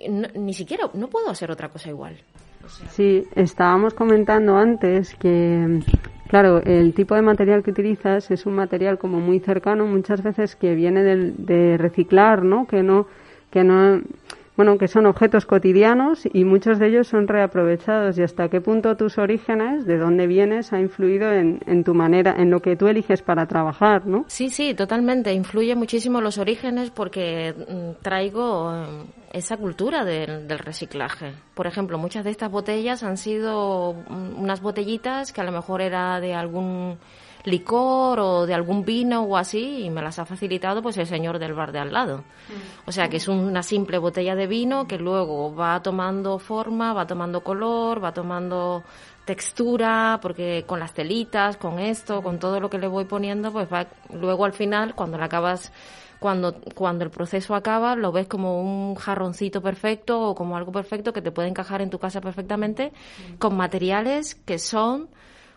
no- 0.10 0.28
ni 0.36 0.54
siquiera, 0.54 0.90
no 0.94 1.08
puedo 1.08 1.30
hacer 1.30 1.50
otra 1.52 1.70
cosa 1.70 1.90
igual. 1.90 2.18
Sí, 2.92 3.24
estábamos 3.36 3.94
comentando 3.94 4.58
antes 4.58 5.16
que, 5.16 5.80
claro, 6.28 6.62
el 6.64 6.94
tipo 6.94 7.16
de 7.16 7.22
material 7.22 7.64
que 7.64 7.72
utilizas 7.72 8.30
es 8.30 8.46
un 8.46 8.54
material 8.54 9.00
como 9.00 9.20
muy 9.20 9.40
cercano, 9.40 9.86
muchas 9.86 10.22
veces 10.22 10.56
que 10.56 10.76
viene 10.76 11.02
del- 11.02 11.34
de 11.46 11.78
reciclar, 11.78 12.44
¿no? 12.44 12.68
Que 12.68 12.84
no, 12.84 13.08
que 13.50 13.64
no, 13.64 14.02
bueno, 14.60 14.78
que 14.78 14.90
son 14.90 15.06
objetos 15.06 15.46
cotidianos 15.46 16.28
y 16.34 16.44
muchos 16.44 16.80
de 16.80 16.88
ellos 16.88 17.08
son 17.08 17.30
reaprovechados. 17.30 18.18
¿Y 18.18 18.24
hasta 18.24 18.50
qué 18.50 18.60
punto 18.60 18.98
tus 18.98 19.18
orígenes, 19.18 19.86
de 19.86 19.98
dónde 19.98 20.28
vienes, 20.28 20.74
ha 20.74 20.82
influido 20.82 21.32
en, 21.32 21.62
en 21.66 21.86
tu 21.86 21.94
manera, 21.94 22.36
en 22.38 22.50
lo 22.52 22.60
que 22.60 22.76
tú 22.76 22.90
eliges 22.90 23.22
para 23.22 23.46
trabajar, 23.46 24.06
¿no? 24.06 24.26
Sí, 24.28 24.50
sí, 24.50 24.74
totalmente. 24.74 25.32
Influye 25.32 25.76
muchísimo 25.76 26.20
los 26.20 26.38
orígenes 26.38 26.92
porque 26.92 27.54
mm, 27.54 28.04
traigo 28.04 28.74
eh, 28.74 29.06
esa 29.32 29.56
cultura 29.56 30.04
del, 30.04 30.46
del 30.46 30.60
reciclaje. 30.60 31.32
Por 31.54 31.66
ejemplo, 31.66 31.98
muchas 31.98 32.26
de 32.26 32.32
estas 32.32 32.52
botellas 32.52 33.02
han 33.02 33.16
sido 33.16 33.94
mm, 33.94 34.42
unas 34.42 34.60
botellitas 34.60 35.32
que 35.32 35.40
a 35.40 35.46
lo 35.46 35.54
mejor 35.54 35.80
era 35.80 36.20
de 36.20 36.34
algún 36.34 36.98
licor 37.44 38.20
o 38.20 38.46
de 38.46 38.54
algún 38.54 38.84
vino 38.84 39.24
o 39.24 39.38
así 39.38 39.86
y 39.86 39.90
me 39.90 40.02
las 40.02 40.20
ha 40.20 40.26
facilitado 40.26 40.82
pues 40.82 40.98
el 40.98 41.08
señor 41.08 41.40
del 41.40 41.54
bar 41.54 41.72
de 41.72 41.80
al 41.80 41.94
lado. 41.94 42.24
O 42.86 42.92
sea 42.92 43.10
que 43.10 43.18
es 43.18 43.28
una 43.28 43.64
simple 43.64 43.98
botella 43.98 44.36
de 44.36 44.48
vino 44.48 44.88
que 44.88 44.98
luego 44.98 45.56
va 45.56 45.82
tomando 45.82 46.40
forma, 46.40 46.94
va 46.94 47.08
tomando 47.08 47.42
color, 47.42 48.04
va 48.04 48.14
tomando 48.14 48.84
textura, 49.26 50.18
porque 50.24 50.64
con 50.66 50.80
las 50.80 50.94
telitas, 50.94 51.58
con 51.58 51.78
esto, 51.78 52.24
con 52.24 52.40
todo 52.40 52.60
lo 52.60 52.70
que 52.70 52.80
le 52.80 52.88
voy 52.88 53.06
poniendo, 53.06 53.52
pues 53.52 53.72
va, 53.72 53.86
luego 54.12 54.44
al 54.44 54.54
final, 54.54 54.96
cuando 54.96 55.20
la 55.20 55.26
acabas, 55.26 55.72
cuando, 56.20 56.56
cuando 56.74 57.04
el 57.04 57.12
proceso 57.12 57.54
acaba, 57.54 57.96
lo 57.96 58.12
ves 58.12 58.28
como 58.28 58.60
un 58.60 58.96
jarroncito 58.96 59.62
perfecto 59.62 60.20
o 60.20 60.34
como 60.34 60.58
algo 60.58 60.72
perfecto 60.72 61.14
que 61.14 61.22
te 61.22 61.32
puede 61.32 61.48
encajar 61.48 61.84
en 61.84 61.92
tu 61.92 62.00
casa 62.00 62.22
perfectamente, 62.22 62.92
con 63.38 63.56
materiales 63.56 64.34
que 64.34 64.58
son 64.58 65.10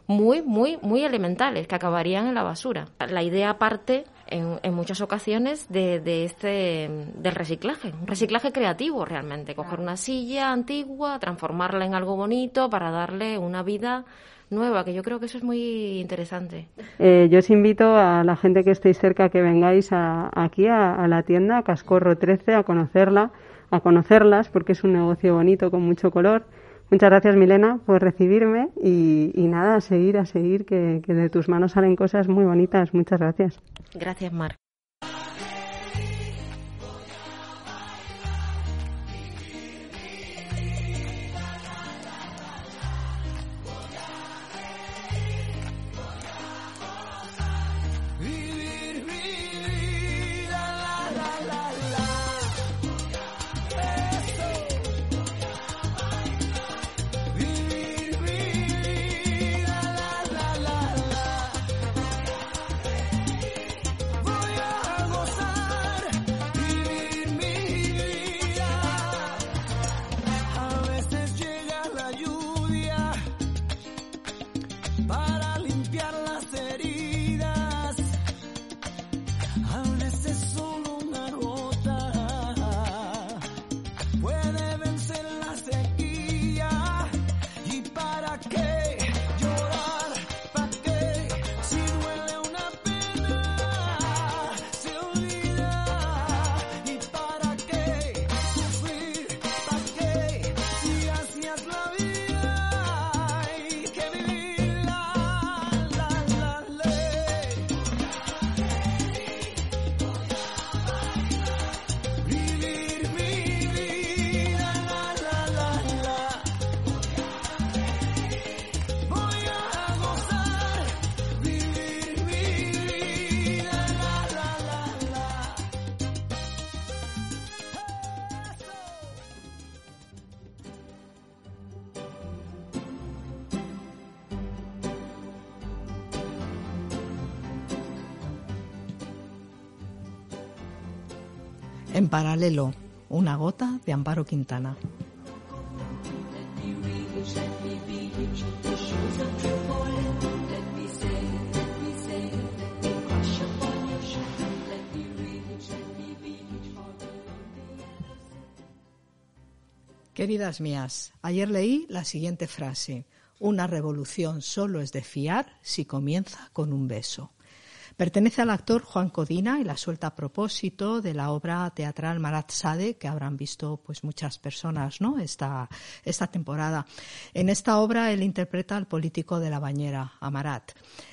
muy, 0.07 0.43
muy, 0.43 0.79
muy 0.83 1.05
elementales, 1.05 1.67
que 1.67 1.75
acabarían 1.75 2.27
en 2.27 2.35
la 2.35 2.43
basura. 2.43 2.87
La 3.11 3.23
idea 3.23 3.59
parte 3.59 4.05
en, 4.27 4.59
en 4.63 4.75
muchas 4.75 5.01
ocasiones 5.01 5.69
de, 5.71 6.01
de 6.01 6.25
este 6.25 6.91
del 7.17 7.35
reciclaje, 7.35 7.93
un 8.01 8.07
reciclaje 8.07 8.53
creativo 8.53 9.05
realmente, 9.05 9.55
coger 9.55 9.81
una 9.81 9.97
silla 9.97 10.53
antigua, 10.53 11.19
transformarla 11.19 11.85
en 11.87 11.95
algo 11.95 12.17
bonito 12.17 12.69
para 12.71 12.91
darle 12.91 13.39
una 13.39 13.63
vida 13.63 14.05
nueva, 14.51 14.85
que 14.85 14.93
yo 14.93 15.03
creo 15.03 15.19
que 15.19 15.27
eso 15.27 15.39
es 15.39 15.45
muy 15.45 15.99
interesante. 16.01 16.69
Eh, 16.99 17.29
yo 17.31 17.39
os 17.39 17.49
invito 17.49 17.97
a 17.97 18.23
la 18.23 18.37
gente 18.37 18.65
que 18.65 18.71
estéis 18.73 18.99
cerca 18.99 19.31
que 19.31 19.41
vengáis 19.41 19.93
a- 19.93 20.31
aquí 20.35 20.67
a, 20.67 20.95
a 20.95 21.09
la 21.09 21.23
tienda 21.23 21.59
a 21.59 21.63
Cascorro 21.63 22.19
13 22.19 22.55
a 22.55 22.63
conocerla, 22.63 23.31
a 23.71 23.81
conocerlas 23.81 24.51
porque 24.51 24.73
es 24.73 24.85
un 24.85 24.93
negocio 24.93 25.35
bonito 25.35 25.71
con 25.71 25.81
mucho 25.83 26.11
color. 26.11 26.45
Muchas 26.93 27.09
gracias 27.09 27.37
Milena 27.37 27.79
por 27.87 28.03
recibirme 28.03 28.69
y, 28.77 29.33
nada, 29.49 29.77
a 29.77 29.81
seguir, 29.81 30.19
a 30.19 30.27
seguir, 30.27 30.67
que, 30.67 31.01
que 31.03 31.15
de 31.15 31.31
tus 31.31 31.49
manos 31.49 31.73
salen 31.73 31.97
cosas 31.97 32.29
muy 32.29 32.45
bonitas. 32.45 32.93
Muchas 32.93 33.19
gracias. 33.19 33.59
Gracias, 33.95 34.31
Mar. 34.31 34.57
En 142.03 142.09
paralelo, 142.09 142.75
una 143.11 143.37
gota 143.37 143.79
de 143.87 143.93
Amparo 143.93 144.25
Quintana. 144.25 144.77
Queridas 160.13 160.61
mías, 160.61 161.13
ayer 161.23 161.49
leí 161.49 161.87
la 161.89 162.05
siguiente 162.05 162.49
frase. 162.49 163.07
Una 163.39 163.69
revolución 163.69 164.43
solo 164.43 164.81
es 164.81 164.91
de 164.91 165.03
fiar 165.03 165.57
si 165.63 165.85
comienza 165.85 166.51
con 166.53 166.73
un 166.73 166.89
beso. 166.89 167.31
Pertenece 167.97 168.43
al 168.43 168.51
actor 168.51 168.83
Juan 168.83 169.11
Codina 169.11 169.61
y 169.61 169.65
la 169.65 169.77
suelta 169.77 170.09
a 170.09 170.15
propósito 170.15 171.01
de 171.01 171.15
la 171.15 171.31
obra 171.31 171.71
teatral 171.71 172.21
Marat 172.21 172.51
Sade, 172.51 172.97
que 172.97 173.09
habrán 173.09 173.37
visto 173.37 173.81
pues 173.85 174.05
muchas 174.05 174.39
personas 174.39 175.01
¿no? 175.01 175.19
esta, 175.19 175.69
esta 176.05 176.27
temporada. 176.27 176.87
En 177.35 177.49
esta 177.49 177.79
obra 177.79 178.13
él 178.13 178.23
interpreta 178.23 178.77
al 178.77 178.87
político 178.87 179.41
de 179.41 179.51
la 179.51 179.59
bañera, 179.59 180.15
Amarat. 180.21 180.73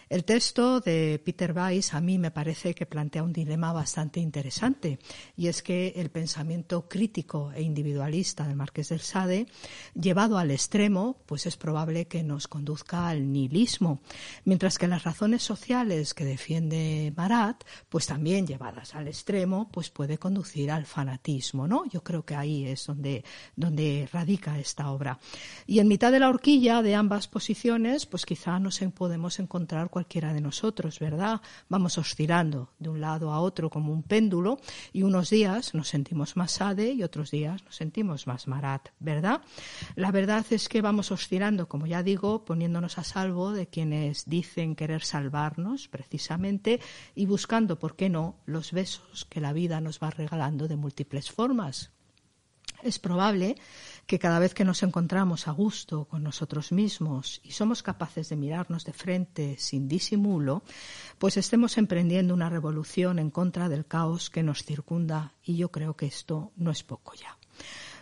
El 0.10 0.26
texto 0.26 0.80
de 0.80 1.22
Peter 1.24 1.54
Weiss 1.56 1.94
a 1.94 2.02
mí 2.02 2.18
me 2.18 2.32
parece 2.32 2.74
que 2.74 2.88
plantea 2.88 3.22
un 3.22 3.32
dilema 3.32 3.72
bastante 3.72 4.20
interesante 4.20 4.98
y 5.38 5.50
es 5.50 5.62
que 5.62 5.94
el 5.98 6.10
pensamiento 6.10 6.90
crítico 6.90 7.52
e 7.54 7.62
individualista 7.62 8.48
del 8.48 8.56
Marqués 8.56 8.90
del 8.90 9.02
Sade, 9.02 9.46
llevado 9.94 10.40
al 10.40 10.50
extremo, 10.50 11.18
pues 11.28 11.46
es 11.46 11.58
probable 11.58 12.08
que 12.08 12.24
nos 12.24 12.48
conduzca 12.48 13.08
al 13.08 13.32
nihilismo, 13.32 14.02
mientras 14.46 14.80
que 14.80 14.88
las 14.88 15.04
razones 15.04 15.44
sociales 15.44 16.16
que 16.16 16.26
defiende 16.26 17.14
Marat, 17.16 17.64
pues 17.88 18.08
también 18.08 18.48
llevadas 18.48 18.96
al 18.96 19.08
extremo, 19.08 19.70
pues 19.72 19.92
puede 19.92 20.18
conducir 20.18 20.72
al 20.72 20.88
fanatismo, 20.88 21.68
¿no? 21.68 21.88
Yo 21.88 22.04
creo 22.04 22.26
que 22.26 22.34
ahí 22.34 22.66
es 22.66 22.88
donde, 22.88 23.24
donde 23.56 24.10
radica 24.12 24.58
esta 24.58 24.90
obra. 24.90 25.20
Y 25.68 25.78
en 25.78 25.88
mitad 25.88 26.12
de 26.12 26.20
la 26.20 26.30
horquilla 26.30 26.82
de 26.82 26.96
ambas 26.96 27.28
posiciones, 27.28 28.08
pues 28.08 28.26
quizá 28.26 28.58
nos 28.58 28.80
podemos 28.96 29.38
encontrar 29.40 29.92
cualquiera 30.00 30.32
de 30.32 30.40
nosotros, 30.40 30.98
¿verdad? 31.00 31.42
Vamos 31.68 31.98
oscilando 31.98 32.70
de 32.80 32.88
un 32.88 33.02
lado 33.02 33.34
a 33.34 33.42
otro 33.42 33.70
como 33.70 33.92
un 33.92 34.02
péndulo 34.02 34.58
y 34.94 35.04
unos 35.04 35.30
días 35.30 35.74
nos 35.74 35.90
sentimos 35.90 36.38
más 36.38 36.54
Sade 36.54 36.94
y 36.94 37.04
otros 37.04 37.32
días 37.32 37.66
nos 37.66 37.76
sentimos 37.76 38.26
más 38.26 38.48
Marat, 38.48 38.92
¿verdad? 39.02 39.42
La 39.96 40.14
verdad 40.14 40.46
es 40.52 40.70
que 40.70 40.82
vamos 40.82 41.12
oscilando, 41.12 41.68
como 41.68 41.86
ya 41.86 42.02
digo, 42.02 42.46
poniéndonos 42.46 42.98
a 42.98 43.04
salvo 43.04 43.52
de 43.52 43.68
quienes 43.68 44.24
dicen 44.24 44.78
querer 44.78 45.04
salvarnos 45.04 45.90
precisamente 45.90 46.80
y 47.14 47.26
buscando, 47.26 47.78
¿por 47.78 47.98
qué 47.98 48.08
no?, 48.08 48.38
los 48.46 48.72
besos 48.72 49.26
que 49.26 49.42
la 49.42 49.52
vida 49.52 49.82
nos 49.82 50.00
va 50.00 50.12
regalando 50.12 50.70
de 50.70 50.78
múltiples 50.78 51.30
formas. 51.30 51.92
Es 52.84 53.00
probable 53.00 53.58
que 54.10 54.18
cada 54.18 54.40
vez 54.40 54.56
que 54.56 54.66
nos 54.66 54.82
encontramos 54.82 55.48
a 55.48 55.52
gusto 55.52 56.06
con 56.06 56.24
nosotros 56.24 56.72
mismos 56.72 57.42
y 57.44 57.52
somos 57.52 57.84
capaces 57.84 58.28
de 58.30 58.38
mirarnos 58.38 58.84
de 58.84 58.92
frente 58.92 59.56
sin 59.60 59.88
disimulo, 59.88 60.64
pues 61.20 61.38
estemos 61.38 61.78
emprendiendo 61.78 62.34
una 62.34 62.50
revolución 62.50 63.20
en 63.20 63.30
contra 63.30 63.70
del 63.70 63.86
caos 63.86 64.32
que 64.32 64.42
nos 64.42 64.64
circunda 64.64 65.36
y 65.44 65.58
yo 65.58 65.70
creo 65.70 65.96
que 65.96 66.08
esto 66.08 66.52
no 66.56 66.72
es 66.72 66.82
poco 66.84 67.14
ya. 67.14 67.38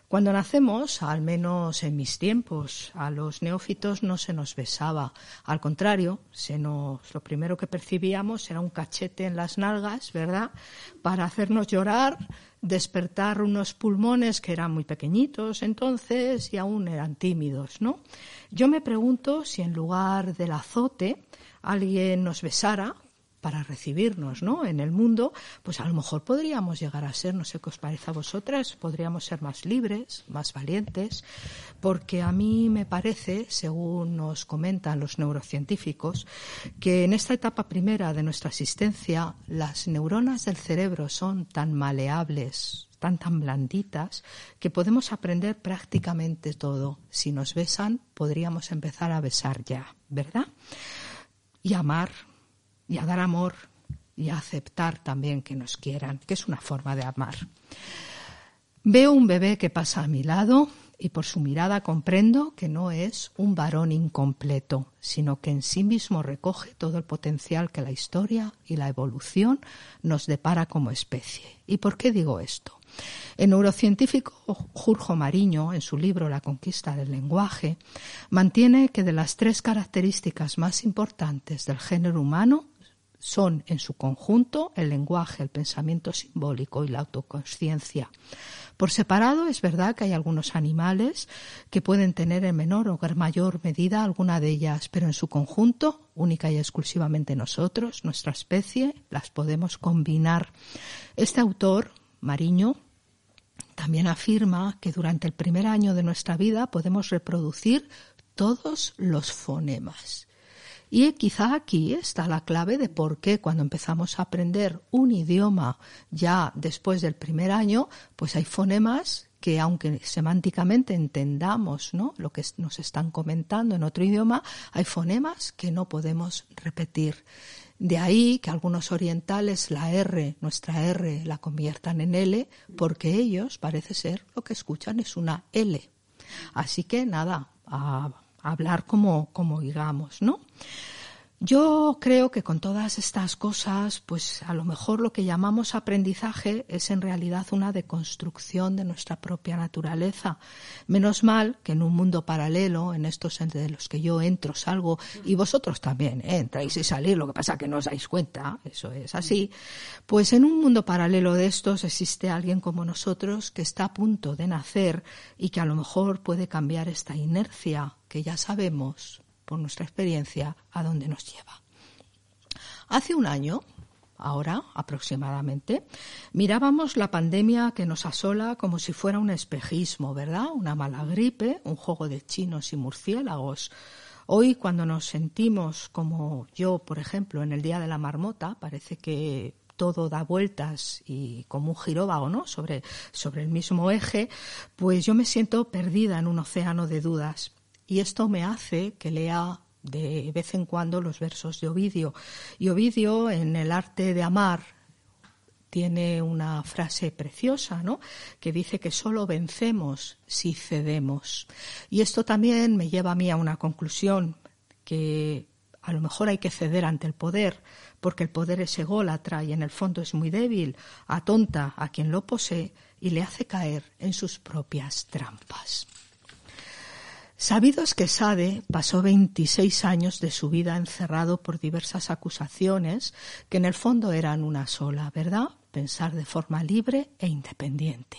Cuando 0.07 0.31
nacemos, 0.31 1.03
al 1.03 1.19
menos 1.19 1.83
en 1.83 1.97
mis 1.97 2.17
tiempos, 2.17 2.93
a 2.93 3.11
los 3.11 3.41
neófitos 3.41 4.03
no 4.03 4.17
se 4.17 4.31
nos 4.31 4.55
besaba. 4.55 5.11
Al 5.43 5.59
contrario, 5.59 6.21
se 6.31 6.57
nos, 6.57 7.13
lo 7.13 7.19
primero 7.19 7.57
que 7.57 7.67
percibíamos 7.67 8.49
era 8.49 8.61
un 8.61 8.69
cachete 8.69 9.25
en 9.25 9.35
las 9.35 9.57
nalgas, 9.57 10.13
¿verdad? 10.13 10.51
Para 11.01 11.25
hacernos 11.25 11.67
llorar, 11.67 12.17
despertar 12.61 13.41
unos 13.41 13.73
pulmones 13.73 14.39
que 14.39 14.53
eran 14.53 14.71
muy 14.71 14.85
pequeñitos 14.85 15.61
entonces 15.61 16.53
y 16.53 16.57
aún 16.57 16.87
eran 16.87 17.15
tímidos, 17.15 17.81
¿no? 17.81 17.99
Yo 18.49 18.69
me 18.69 18.79
pregunto 18.79 19.43
si 19.43 19.61
en 19.61 19.73
lugar 19.73 20.37
del 20.37 20.53
azote 20.53 21.27
alguien 21.61 22.23
nos 22.23 22.41
besara 22.41 22.95
para 23.41 23.63
recibirnos 23.63 24.41
¿no? 24.41 24.65
en 24.65 24.79
el 24.79 24.91
mundo, 24.91 25.33
pues 25.63 25.79
a 25.79 25.85
lo 25.85 25.93
mejor 25.93 26.23
podríamos 26.23 26.79
llegar 26.79 27.05
a 27.05 27.13
ser, 27.13 27.35
no 27.35 27.45
sé 27.45 27.59
qué 27.59 27.69
os 27.69 27.77
parece 27.77 28.09
a 28.09 28.13
vosotras, 28.13 28.75
podríamos 28.75 29.25
ser 29.25 29.41
más 29.41 29.65
libres, 29.65 30.25
más 30.27 30.53
valientes, 30.53 31.23
porque 31.79 32.21
a 32.21 32.31
mí 32.31 32.69
me 32.69 32.85
parece, 32.85 33.45
según 33.49 34.17
nos 34.17 34.45
comentan 34.45 34.99
los 34.99 35.19
neurocientíficos, 35.19 36.27
que 36.79 37.03
en 37.03 37.13
esta 37.13 37.33
etapa 37.33 37.69
primera 37.69 38.13
de 38.13 38.23
nuestra 38.23 38.49
existencia 38.49 39.35
las 39.47 39.87
neuronas 39.87 40.45
del 40.45 40.57
cerebro 40.57 41.09
son 41.09 41.45
tan 41.45 41.73
maleables, 41.73 42.87
tan 42.99 43.17
tan 43.17 43.39
blanditas, 43.39 44.23
que 44.59 44.69
podemos 44.69 45.11
aprender 45.11 45.57
prácticamente 45.57 46.53
todo. 46.53 46.99
Si 47.09 47.31
nos 47.31 47.53
besan, 47.53 48.01
podríamos 48.13 48.71
empezar 48.71 49.11
a 49.11 49.21
besar 49.21 49.63
ya, 49.63 49.95
¿verdad? 50.09 50.47
Y 51.61 51.73
amar 51.73 52.09
y 52.87 52.97
a 52.97 53.05
dar 53.05 53.19
amor 53.19 53.55
y 54.15 54.29
a 54.29 54.37
aceptar 54.37 54.97
también 54.97 55.41
que 55.41 55.55
nos 55.55 55.77
quieran, 55.77 56.19
que 56.25 56.33
es 56.33 56.47
una 56.47 56.57
forma 56.57 56.95
de 56.95 57.03
amar. 57.03 57.35
Veo 58.83 59.11
un 59.11 59.27
bebé 59.27 59.57
que 59.57 59.69
pasa 59.69 60.03
a 60.03 60.07
mi 60.07 60.23
lado 60.23 60.69
y 60.99 61.09
por 61.09 61.25
su 61.25 61.39
mirada 61.39 61.81
comprendo 61.81 62.53
que 62.55 62.69
no 62.69 62.91
es 62.91 63.31
un 63.37 63.53
varón 63.53 63.91
incompleto, 63.91 64.91
sino 64.99 65.39
que 65.39 65.51
en 65.51 65.61
sí 65.61 65.83
mismo 65.83 66.23
recoge 66.23 66.73
todo 66.73 66.97
el 66.97 67.03
potencial 67.03 67.71
que 67.71 67.81
la 67.81 67.91
historia 67.91 68.53
y 68.65 68.77
la 68.77 68.87
evolución 68.87 69.59
nos 70.01 70.25
depara 70.25 70.65
como 70.65 70.89
especie. 70.89 71.45
¿Y 71.67 71.77
por 71.77 71.97
qué 71.97 72.11
digo 72.11 72.39
esto? 72.39 72.79
El 73.35 73.51
neurocientífico 73.51 74.33
Jurjo 74.73 75.15
Mariño, 75.15 75.73
en 75.73 75.81
su 75.81 75.97
libro 75.97 76.29
La 76.29 76.41
conquista 76.41 76.95
del 76.95 77.11
lenguaje, 77.11 77.77
mantiene 78.29 78.89
que 78.89 79.03
de 79.03 79.11
las 79.11 79.35
tres 79.35 79.61
características 79.61 80.57
más 80.57 80.83
importantes 80.83 81.65
del 81.65 81.77
género 81.77 82.21
humano 82.21 82.65
son 83.27 83.65
en 83.67 83.77
su 83.77 83.93
conjunto 83.93 84.71
el 84.77 84.87
lenguaje, 84.87 85.43
el 85.43 85.49
pensamiento 85.49 86.13
simbólico 86.13 86.85
y 86.85 86.87
la 86.87 86.99
autoconsciencia. 86.99 88.09
Por 88.77 88.89
separado 88.89 89.47
es 89.47 89.59
verdad 89.59 89.95
que 89.95 90.05
hay 90.05 90.13
algunos 90.13 90.55
animales 90.55 91.27
que 91.69 91.81
pueden 91.81 92.13
tener 92.13 92.45
en 92.45 92.55
menor 92.55 92.87
o 92.87 92.97
mayor 93.15 93.59
medida 93.65 94.05
alguna 94.05 94.39
de 94.39 94.47
ellas, 94.47 94.87
pero 94.87 95.07
en 95.07 95.13
su 95.13 95.27
conjunto, 95.27 96.09
única 96.15 96.49
y 96.51 96.57
exclusivamente 96.57 97.35
nosotros, 97.35 98.05
nuestra 98.05 98.31
especie, 98.31 98.95
las 99.09 99.29
podemos 99.29 99.77
combinar. 99.77 100.53
Este 101.17 101.41
autor, 101.41 101.91
Mariño, 102.21 102.77
también 103.75 104.07
afirma 104.07 104.77
que 104.79 104.93
durante 104.93 105.27
el 105.27 105.33
primer 105.33 105.67
año 105.67 105.93
de 105.93 106.03
nuestra 106.03 106.37
vida 106.37 106.67
podemos 106.67 107.09
reproducir 107.09 107.89
todos 108.35 108.93
los 108.95 109.33
fonemas. 109.33 110.26
Y 110.89 111.11
quizá 111.13 111.53
aquí 111.53 111.93
está 111.93 112.27
la 112.27 112.45
clave 112.45 112.77
de 112.77 112.89
por 112.89 113.19
qué 113.19 113.41
cuando 113.41 113.61
empezamos 113.61 114.19
a 114.19 114.23
aprender 114.23 114.81
un 114.91 115.11
idioma 115.11 115.79
ya 116.11 116.51
después 116.55 117.01
del 117.01 117.15
primer 117.15 117.51
año, 117.51 117.89
pues 118.15 118.35
hay 118.35 118.45
fonemas 118.45 119.29
que 119.39 119.59
aunque 119.59 119.99
semánticamente 120.03 120.93
entendamos 120.93 121.93
¿no? 121.93 122.13
lo 122.17 122.31
que 122.31 122.43
nos 122.57 122.79
están 122.79 123.11
comentando 123.11 123.75
en 123.75 123.83
otro 123.83 124.03
idioma, 124.03 124.43
hay 124.71 124.83
fonemas 124.83 125.51
que 125.51 125.71
no 125.71 125.87
podemos 125.87 126.45
repetir. 126.55 127.23
De 127.79 127.99
ahí 127.99 128.39
que 128.39 128.49
algunos 128.49 128.91
orientales 128.91 129.69
la 129.69 129.91
R, 129.91 130.35
nuestra 130.41 130.81
R, 130.83 131.23
la 131.25 131.37
conviertan 131.37 132.01
en 132.01 132.15
L, 132.15 132.49
porque 132.75 133.13
ellos 133.13 133.59
parece 133.59 133.93
ser 133.93 134.25
lo 134.35 134.43
que 134.43 134.53
escuchan 134.53 134.99
es 134.99 135.15
una 135.15 135.43
L. 135.51 135.89
Así 136.53 136.83
que 136.83 137.05
nada, 137.05 137.51
a 137.67 138.09
hablar 138.51 138.85
como, 138.85 139.29
como 139.33 139.61
digamos, 139.61 140.21
¿no? 140.21 140.39
Yo 141.39 141.99
creo 142.01 142.31
que 142.31 142.41
con 142.41 142.59
todas 142.59 142.97
estas 142.97 143.35
cosas, 143.35 143.99
pues 143.99 144.41
a 144.41 144.55
lo 144.55 144.65
mejor 144.65 144.99
lo 144.99 145.13
que 145.13 145.23
llamamos 145.23 145.75
aprendizaje 145.75 146.65
es 146.67 146.89
en 146.89 146.99
realidad 146.99 147.45
una 147.51 147.71
deconstrucción 147.71 148.75
de 148.75 148.83
nuestra 148.83 149.21
propia 149.21 149.55
naturaleza. 149.55 150.39
Menos 150.87 151.23
mal 151.23 151.59
que 151.61 151.73
en 151.73 151.83
un 151.83 151.95
mundo 151.95 152.25
paralelo, 152.25 152.95
en 152.95 153.05
estos 153.05 153.39
entre 153.39 153.69
los 153.69 153.87
que 153.87 154.01
yo 154.01 154.19
entro, 154.19 154.55
salgo, 154.55 154.97
y 155.25 155.35
vosotros 155.35 155.79
también 155.79 156.21
¿eh? 156.21 156.37
entráis 156.37 156.75
y 156.75 156.83
salís, 156.83 157.15
lo 157.15 157.27
que 157.27 157.33
pasa 157.33 157.55
que 157.55 157.67
no 157.67 157.77
os 157.77 157.85
dais 157.85 158.07
cuenta, 158.07 158.59
eso 158.63 158.91
es 158.91 159.13
así, 159.13 159.51
pues 160.07 160.33
en 160.33 160.43
un 160.43 160.59
mundo 160.59 160.85
paralelo 160.85 161.35
de 161.35 161.45
estos 161.45 161.83
existe 161.83 162.31
alguien 162.31 162.61
como 162.61 162.83
nosotros 162.83 163.51
que 163.51 163.61
está 163.61 163.85
a 163.85 163.93
punto 163.93 164.35
de 164.35 164.47
nacer 164.47 165.03
y 165.37 165.49
que 165.49 165.59
a 165.59 165.65
lo 165.65 165.75
mejor 165.75 166.21
puede 166.21 166.47
cambiar 166.47 166.89
esta 166.89 167.15
inercia 167.15 167.95
que 168.07 168.23
ya 168.23 168.37
sabemos 168.37 169.21
por 169.47 169.59
nuestra 169.59 169.85
experiencia, 169.85 170.57
a 170.71 170.83
dónde 170.83 171.07
nos 171.07 171.25
lleva. 171.25 171.61
Hace 172.89 173.15
un 173.15 173.25
año, 173.25 173.61
ahora 174.17 174.63
aproximadamente, 174.75 175.87
mirábamos 176.33 176.97
la 176.97 177.09
pandemia 177.09 177.71
que 177.71 177.85
nos 177.85 178.05
asola 178.05 178.57
como 178.57 178.77
si 178.77 178.91
fuera 178.91 179.19
un 179.19 179.29
espejismo, 179.29 180.13
¿verdad? 180.13 180.47
Una 180.53 180.75
mala 180.75 181.05
gripe, 181.05 181.61
un 181.63 181.77
juego 181.77 182.09
de 182.09 182.21
chinos 182.21 182.73
y 182.73 182.75
murciélagos. 182.75 183.71
Hoy, 184.25 184.55
cuando 184.55 184.85
nos 184.85 185.05
sentimos 185.05 185.87
como 185.89 186.47
yo, 186.53 186.79
por 186.79 186.99
ejemplo, 186.99 187.41
en 187.41 187.53
el 187.53 187.61
Día 187.61 187.79
de 187.79 187.87
la 187.87 187.97
Marmota, 187.97 188.57
parece 188.59 188.97
que 188.97 189.53
todo 189.77 190.09
da 190.09 190.23
vueltas 190.23 191.03
y 191.05 191.45
como 191.47 191.69
un 191.69 191.77
giróvago, 191.77 192.27
¿no? 192.27 192.45
Sobre, 192.47 192.83
sobre 193.11 193.43
el 193.43 193.49
mismo 193.49 193.91
eje, 193.91 194.27
pues 194.75 195.05
yo 195.05 195.13
me 195.13 195.23
siento 195.23 195.69
perdida 195.71 196.19
en 196.19 196.27
un 196.27 196.39
océano 196.39 196.87
de 196.87 196.99
dudas. 196.99 197.53
Y 197.87 197.99
esto 197.99 198.27
me 198.27 198.43
hace 198.43 198.93
que 198.93 199.11
lea 199.11 199.61
de 199.81 200.31
vez 200.33 200.53
en 200.53 200.65
cuando 200.65 201.01
los 201.01 201.19
versos 201.19 201.61
de 201.61 201.69
Ovidio. 201.69 202.13
Y 202.59 202.69
Ovidio, 202.69 203.29
en 203.29 203.55
el 203.55 203.71
arte 203.71 204.13
de 204.13 204.23
amar, 204.23 204.61
tiene 205.69 206.21
una 206.21 206.63
frase 206.63 207.11
preciosa, 207.11 207.83
¿no? 207.83 207.99
Que 208.39 208.51
dice 208.51 208.79
que 208.79 208.91
solo 208.91 209.25
vencemos 209.25 210.17
si 210.25 210.53
cedemos. 210.53 211.47
Y 211.89 212.01
esto 212.01 212.25
también 212.25 212.77
me 212.77 212.89
lleva 212.89 213.11
a 213.11 213.15
mí 213.15 213.31
a 213.31 213.35
una 213.35 213.57
conclusión 213.57 214.35
que 214.83 215.47
a 215.81 215.93
lo 215.93 216.01
mejor 216.01 216.27
hay 216.27 216.37
que 216.37 216.51
ceder 216.51 216.83
ante 216.83 217.07
el 217.07 217.13
poder, 217.13 217.61
porque 218.01 218.23
el 218.23 218.29
poder 218.29 218.59
es 218.61 218.77
ególatra 218.77 219.43
y 219.43 219.53
en 219.53 219.63
el 219.63 219.69
fondo 219.69 220.01
es 220.01 220.13
muy 220.13 220.29
débil, 220.29 220.75
atonta 221.07 221.73
a 221.77 221.89
quien 221.89 222.11
lo 222.11 222.25
posee 222.25 222.73
y 222.99 223.11
le 223.11 223.21
hace 223.21 223.45
caer 223.45 223.83
en 223.99 224.13
sus 224.13 224.39
propias 224.39 225.05
trampas. 225.05 225.87
Sabidos 227.39 227.93
que 227.93 228.07
Sade 228.07 228.63
pasó 228.71 229.03
26 229.03 229.85
años 229.85 230.19
de 230.19 230.31
su 230.31 230.49
vida 230.49 230.75
encerrado 230.75 231.43
por 231.43 231.59
diversas 231.59 232.09
acusaciones 232.09 233.13
que 233.47 233.57
en 233.57 233.65
el 233.65 233.75
fondo 233.75 234.11
eran 234.11 234.43
una 234.43 234.65
sola, 234.65 235.11
¿verdad? 235.13 235.49
Pensar 235.69 236.15
de 236.15 236.25
forma 236.25 236.63
libre 236.63 237.11
e 237.19 237.27
independiente. 237.27 238.17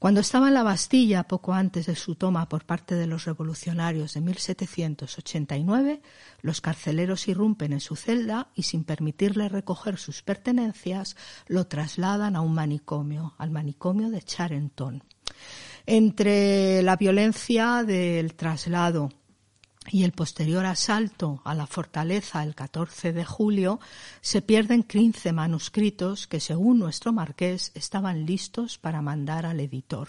Cuando 0.00 0.20
estaba 0.20 0.48
en 0.48 0.54
la 0.54 0.64
Bastilla, 0.64 1.28
poco 1.28 1.54
antes 1.54 1.86
de 1.86 1.94
su 1.94 2.16
toma 2.16 2.48
por 2.48 2.66
parte 2.66 2.96
de 2.96 3.06
los 3.06 3.24
revolucionarios 3.24 4.14
de 4.14 4.20
1789, 4.20 6.02
los 6.42 6.60
carceleros 6.60 7.28
irrumpen 7.28 7.72
en 7.72 7.80
su 7.80 7.94
celda 7.94 8.48
y, 8.56 8.64
sin 8.64 8.82
permitirle 8.82 9.48
recoger 9.48 9.96
sus 9.96 10.22
pertenencias, 10.22 11.16
lo 11.46 11.68
trasladan 11.68 12.34
a 12.34 12.40
un 12.40 12.52
manicomio, 12.52 13.34
al 13.38 13.52
manicomio 13.52 14.10
de 14.10 14.22
Charenton. 14.22 15.04
Entre 15.86 16.82
la 16.82 16.96
violencia 16.96 17.82
del 17.84 18.34
traslado 18.34 19.10
y 19.90 20.04
el 20.04 20.12
posterior 20.12 20.64
asalto 20.64 21.42
a 21.44 21.54
la 21.54 21.66
fortaleza 21.66 22.42
el 22.42 22.54
14 22.54 23.12
de 23.12 23.24
julio, 23.26 23.80
se 24.22 24.40
pierden 24.40 24.82
15 24.82 25.32
manuscritos 25.32 26.26
que, 26.26 26.40
según 26.40 26.78
nuestro 26.78 27.12
marqués, 27.12 27.70
estaban 27.74 28.24
listos 28.24 28.78
para 28.78 29.02
mandar 29.02 29.44
al 29.44 29.60
editor. 29.60 30.08